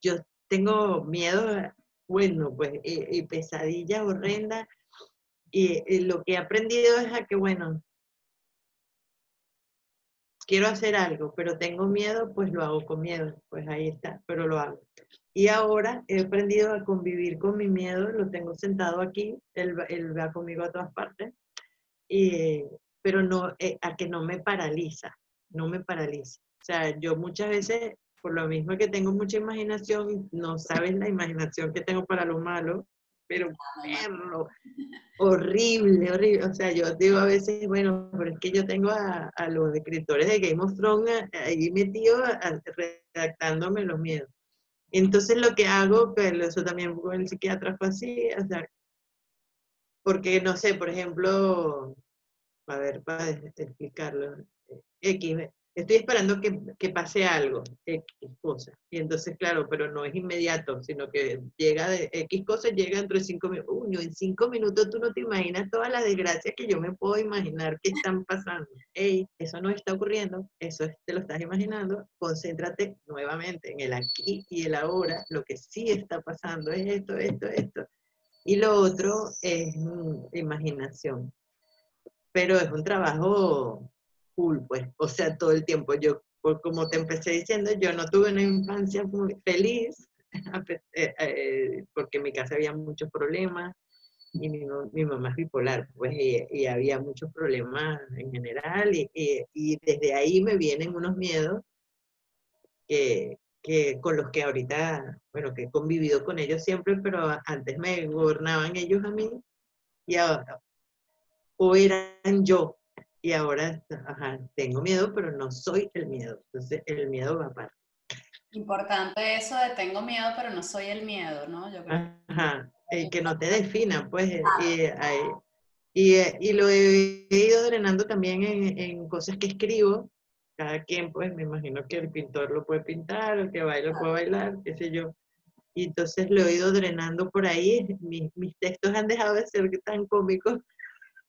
[0.00, 0.16] yo
[0.48, 1.72] tengo miedo,
[2.08, 4.66] bueno, pues, y, pesadillas horrendas.
[5.50, 7.82] Y, lo que he aprendido es a que, bueno,
[10.46, 13.40] quiero hacer algo, pero tengo miedo, pues lo hago con miedo.
[13.48, 14.80] Pues ahí está, pero lo hago.
[15.34, 20.16] Y ahora he aprendido a convivir con mi miedo, lo tengo sentado aquí, él, él
[20.16, 21.32] va conmigo a todas partes,
[22.08, 22.64] y,
[23.02, 25.16] pero no, eh, a que no me paraliza,
[25.50, 26.40] no me paraliza.
[26.40, 31.08] O sea, yo muchas veces por lo mismo que tengo mucha imaginación, no sabes la
[31.08, 32.86] imaginación que tengo para lo malo,
[33.28, 33.50] pero
[33.82, 34.48] verlo,
[35.18, 36.44] horrible, horrible.
[36.44, 40.28] O sea, yo digo a veces, bueno, pero es que yo tengo a, los escritores
[40.28, 42.22] de Game of Thrones ahí metidos
[43.14, 44.30] redactándome los miedos.
[44.90, 48.68] Entonces lo que hago, pero eso también con el psiquiatra fue así, o sea,
[50.02, 51.94] porque no sé, por ejemplo,
[52.66, 54.44] a ver, para explicarlo,
[55.00, 55.36] X,
[55.80, 58.04] estoy esperando que, que, pase algo, X
[58.40, 58.72] cosa.
[58.90, 63.18] Y entonces, claro, pero no es inmediato, sino que llega de X cosa, llega dentro
[63.18, 63.74] de cinco minutos.
[63.76, 67.18] Uy, en cinco minutos tú no te imaginas todas las desgracias que yo me puedo
[67.18, 68.66] imaginar que están pasando.
[68.92, 72.08] Ey, eso no está ocurriendo, eso te lo estás imaginando.
[72.18, 75.24] Concéntrate nuevamente en el aquí y el ahora.
[75.28, 77.86] Lo que sí está pasando es esto, esto, esto.
[78.44, 81.32] Y lo otro es mm, imaginación.
[82.32, 83.90] Pero es un trabajo
[84.68, 85.94] pues, o sea, todo el tiempo.
[85.94, 90.08] Yo, como te empecé diciendo, yo no tuve una infancia muy feliz,
[90.92, 93.74] eh, eh, porque en mi casa había muchos problemas,
[94.32, 99.10] y mi, mi mamá es bipolar, pues, y, había muchos problemas en general, y,
[99.54, 101.62] y, desde ahí me vienen unos miedos
[102.86, 107.78] que, que con los que ahorita, bueno, que he convivido con ellos siempre, pero antes
[107.78, 109.30] me gobernaban ellos a mí
[110.06, 110.60] y ahora,
[111.56, 112.77] o eran yo
[113.22, 116.40] y ahora ajá, tengo miedo, pero no soy el miedo.
[116.52, 117.74] Entonces el miedo va aparte.
[118.52, 121.72] Importante eso de tengo miedo, pero no soy el miedo, ¿no?
[121.72, 124.84] Yo creo Ajá, el que no te defina, pues, y,
[125.92, 130.10] y, y, lo he ido drenando también en, en cosas que escribo,
[130.56, 133.98] cada quien, pues me imagino que el pintor lo puede pintar, el que baila lo
[133.98, 135.14] puede bailar, qué sé yo.
[135.74, 137.86] Y entonces lo he ido drenando por ahí.
[138.00, 140.58] Mis, mis textos han dejado de ser tan cómicos.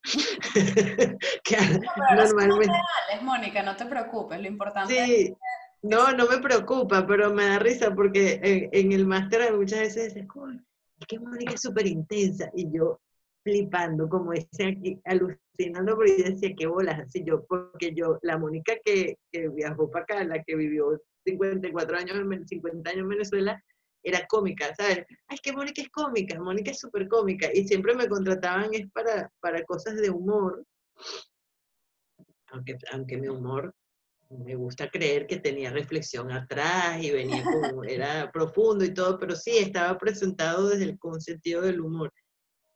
[1.43, 2.73] que no, normalmente.
[3.07, 5.35] Reales, Mónica, no te preocupes, lo importante sí.
[5.81, 10.27] No, no me preocupa, pero me da risa porque en, el máster muchas veces dices,
[10.99, 12.51] es que Mónica es súper intensa.
[12.53, 12.99] Y yo
[13.43, 18.37] flipando, como ese aquí, alucinando, porque yo decía, qué bolas, así yo, porque yo, la
[18.37, 19.17] Mónica que,
[19.53, 23.63] viajó para acá, la que vivió 54 años, 50 años en Venezuela,
[24.03, 25.05] era cómica, ¿sabes?
[25.27, 28.89] Ay, es que Mónica es cómica, Mónica es súper cómica, y siempre me contrataban es
[28.91, 30.63] para, para cosas de humor,
[32.47, 33.73] aunque, aunque mi humor
[34.29, 39.35] me gusta creer que tenía reflexión atrás y venía como, era profundo y todo, pero
[39.35, 42.13] sí, estaba presentado desde el sentido del humor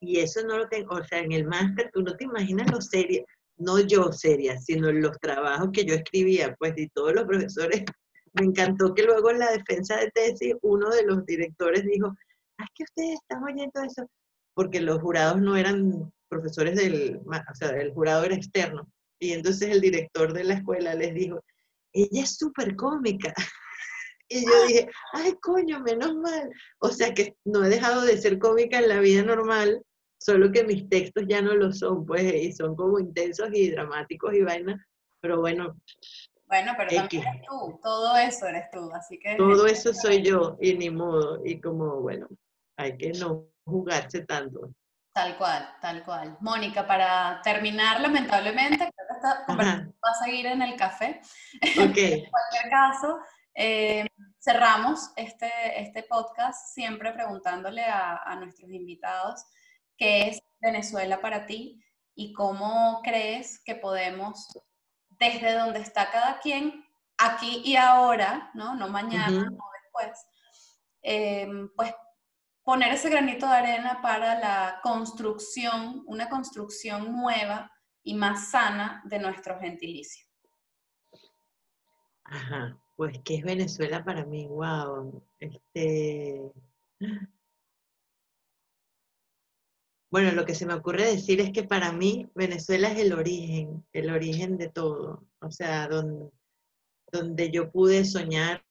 [0.03, 2.81] y eso no lo tengo, o sea, en el máster tú no te imaginas lo
[2.81, 3.25] serio,
[3.57, 7.83] no yo seria, sino los trabajos que yo escribía, pues, y todos los profesores,
[8.33, 12.07] me encantó que luego en la defensa de tesis uno de los directores dijo,
[12.57, 14.07] ah, es que ustedes están oyendo eso,
[14.53, 18.87] porque los jurados no eran profesores del, o sea, el jurado era externo,
[19.19, 21.43] y entonces el director de la escuela les dijo,
[21.93, 23.33] ella es súper cómica.
[24.29, 26.49] Y yo dije, ay, coño, menos mal.
[26.79, 29.83] O sea que no he dejado de ser cómica en la vida normal,
[30.17, 34.33] solo que mis textos ya no lo son, pues, y son como intensos y dramáticos
[34.33, 34.81] y vainas,
[35.21, 35.77] pero bueno.
[36.53, 39.33] Bueno, pero también eres tú, todo eso eres tú, así que...
[39.37, 42.27] Todo eso soy yo, y ni modo, y como, bueno,
[42.77, 44.69] hay que no jugarse tanto.
[45.15, 46.37] Tal cual, tal cual.
[46.41, 51.21] Mónica, para terminar, lamentablemente, creo que esta conversación va a seguir en el café.
[51.89, 51.97] Ok.
[51.97, 53.17] en cualquier caso,
[53.55, 54.05] eh,
[54.39, 55.49] cerramos este,
[55.81, 59.43] este podcast siempre preguntándole a, a nuestros invitados
[59.97, 61.83] qué es Venezuela para ti
[62.13, 64.49] y cómo crees que podemos,
[65.31, 66.85] desde donde está cada quien,
[67.17, 70.27] aquí y ahora, no, no mañana o después,
[71.01, 71.93] eh, pues
[72.63, 77.71] poner ese granito de arena para la construcción, una construcción nueva
[78.03, 80.25] y más sana de nuestro gentilicio.
[82.25, 84.47] Ajá, pues ¿qué es Venezuela para mí?
[84.47, 85.23] Wow.
[85.39, 86.51] Este,
[90.13, 93.83] Bueno, lo que se me ocurre decir es que para mí Venezuela es el origen,
[93.93, 95.25] el origen de todo.
[95.41, 96.29] O sea, donde,
[97.11, 98.63] donde yo pude soñar,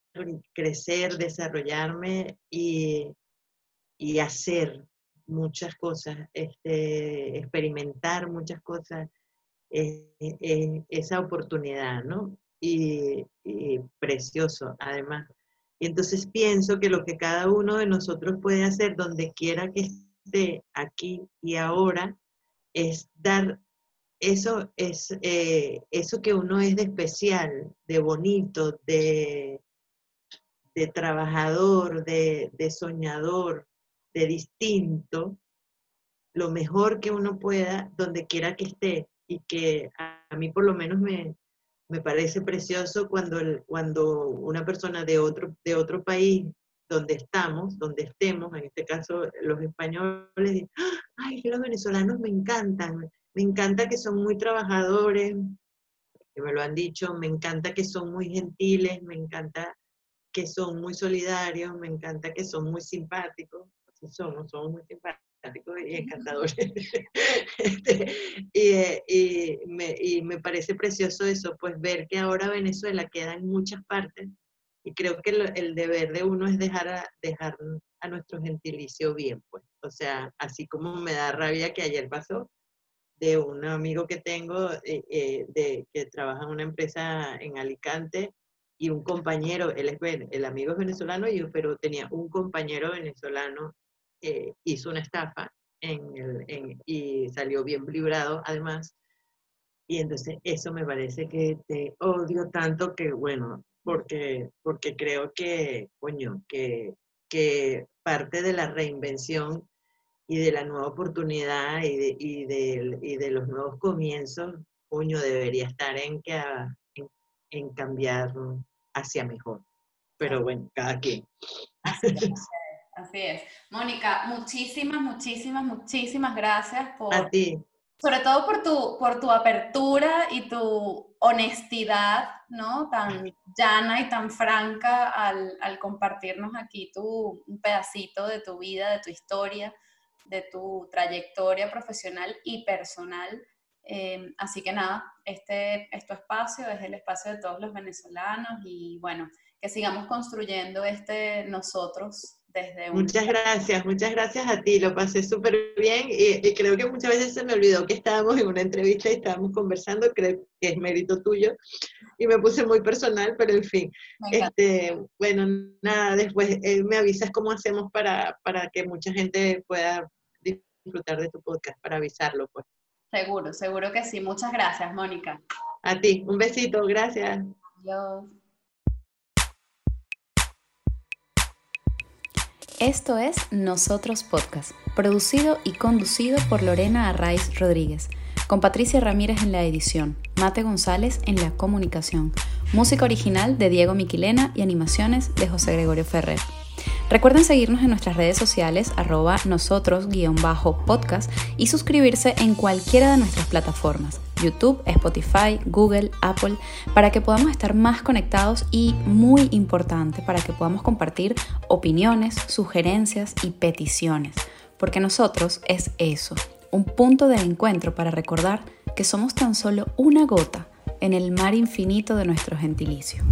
[0.55, 3.13] crecer, desarrollarme y,
[4.21, 4.87] hacer
[5.27, 9.11] muchas cosas, este, experimentar muchas cosas,
[9.69, 12.39] esa oportunidad, ¿no?
[12.61, 15.29] Y, y precioso, además.
[15.81, 19.89] Y entonces pienso que lo que cada uno de nosotros puede hacer donde quiera que
[20.25, 22.17] de aquí y ahora
[22.75, 23.61] es dar
[24.23, 29.61] eso es eh, eso que uno es de especial, de bonito, de,
[30.77, 33.67] de trabajador, de, soñador,
[34.15, 35.39] de distinto,
[36.35, 39.09] lo mejor que uno pueda donde quiera que esté.
[39.29, 41.35] Y que a, mí por lo menos me,
[41.89, 46.47] me parece precioso cuando, cuando una persona de otro, de otro país
[46.93, 50.65] donde estamos, donde estemos, en este caso los españoles,
[51.17, 55.35] ay, los venezolanos me encantan, me encanta que son muy trabajadores,
[56.35, 59.77] que me lo han dicho, me encanta que son muy gentiles, me encanta
[60.33, 65.81] que son muy solidarios, me encanta que son muy simpáticos, así somos, somos muy simpáticos
[65.87, 66.57] y encantadores.
[67.59, 73.47] Este, y, me, y me parece precioso eso, pues ver que ahora Venezuela queda en
[73.47, 74.29] muchas partes
[74.85, 77.57] y creo que el, deber de uno es dejar a, dejar
[78.01, 79.63] a nuestro gentilicio bien, pues.
[79.83, 82.51] O sea, así como me da rabia que ayer pasó
[83.17, 88.35] de un amigo que tengo eh, eh, de, que trabaja en una empresa en Alicante
[88.79, 89.99] y un compañero, él es,
[90.31, 93.75] el amigo es venezolano, y, pero tenía un compañero venezolano,
[94.21, 98.97] eh, hizo una estafa en el, y salió bien librado además.
[99.93, 105.91] Y entonces eso me parece que te odio tanto que, bueno, porque, porque creo que,
[106.01, 106.95] coño, que,
[107.29, 109.69] que parte de la reinvención
[110.27, 114.55] y de la nueva oportunidad y de, y de, y de los nuevos comienzos,
[114.89, 116.43] coño, debería estar en, que,
[117.51, 118.33] en, cambiar
[118.95, 119.61] hacia mejor.
[120.17, 121.23] pero bueno, cada quien.
[121.83, 122.49] Así es.
[122.95, 123.43] Así es.
[123.71, 127.15] Mónica, muchísimas, muchísimas, muchísimas gracias por...
[127.15, 127.63] A ti.
[128.03, 132.91] Sobre todo por tu, por tu apertura y tu honestidad, ¿no?
[132.91, 138.91] Tan llana y tan franca al, al compartirnos aquí tu, un pedacito de tu vida,
[138.91, 139.73] de tu historia,
[140.25, 143.41] de tu trayectoria profesional y personal.
[143.85, 148.99] Eh, así que nada, este, este espacio es el espacio de todos los venezolanos y
[149.01, 149.31] bueno,
[149.61, 152.91] que sigamos construyendo este nosotros desde.
[152.91, 157.35] Muchas gracias, muchas gracias a ti, lo pasé súper bien y, creo que muchas veces
[157.35, 161.23] se me olvidó que estábamos en una entrevista y estábamos conversando, creo que es mérito
[161.23, 161.55] tuyo
[162.19, 163.93] y me puse muy personal, pero en fin,
[164.31, 165.47] este, bueno,
[165.83, 170.09] nada, después eh, me avisas cómo hacemos para, para que mucha gente pueda
[170.41, 172.67] disfrutar de tu podcast, para avisarlo pues.
[173.13, 174.21] Seguro, seguro que sí.
[174.21, 175.39] Muchas gracias, Mónica.
[175.83, 177.45] A ti, un besito, gracias.
[177.81, 178.42] Adiós.
[182.83, 188.09] Esto es Nosotros Podcast, producido y conducido por Lorena Arraiz Rodríguez,
[188.49, 192.33] con Patricia Ramírez en la edición, Mate González en la comunicación,
[192.73, 196.41] música original de Diego Miquilena y animaciones de José Gregorio Ferrer.
[197.09, 204.19] Recuerden seguirnos en nuestras redes sociales arroba nosotros-podcast y suscribirse en cualquiera de nuestras plataformas,
[204.43, 206.57] YouTube, Spotify, Google, Apple,
[206.95, 211.35] para que podamos estar más conectados y, muy importante, para que podamos compartir
[211.69, 214.35] opiniones, sugerencias y peticiones,
[214.79, 216.35] porque nosotros es eso,
[216.71, 218.63] un punto de encuentro para recordar
[218.97, 220.67] que somos tan solo una gota
[221.01, 223.25] en el mar infinito de nuestro gentilicio.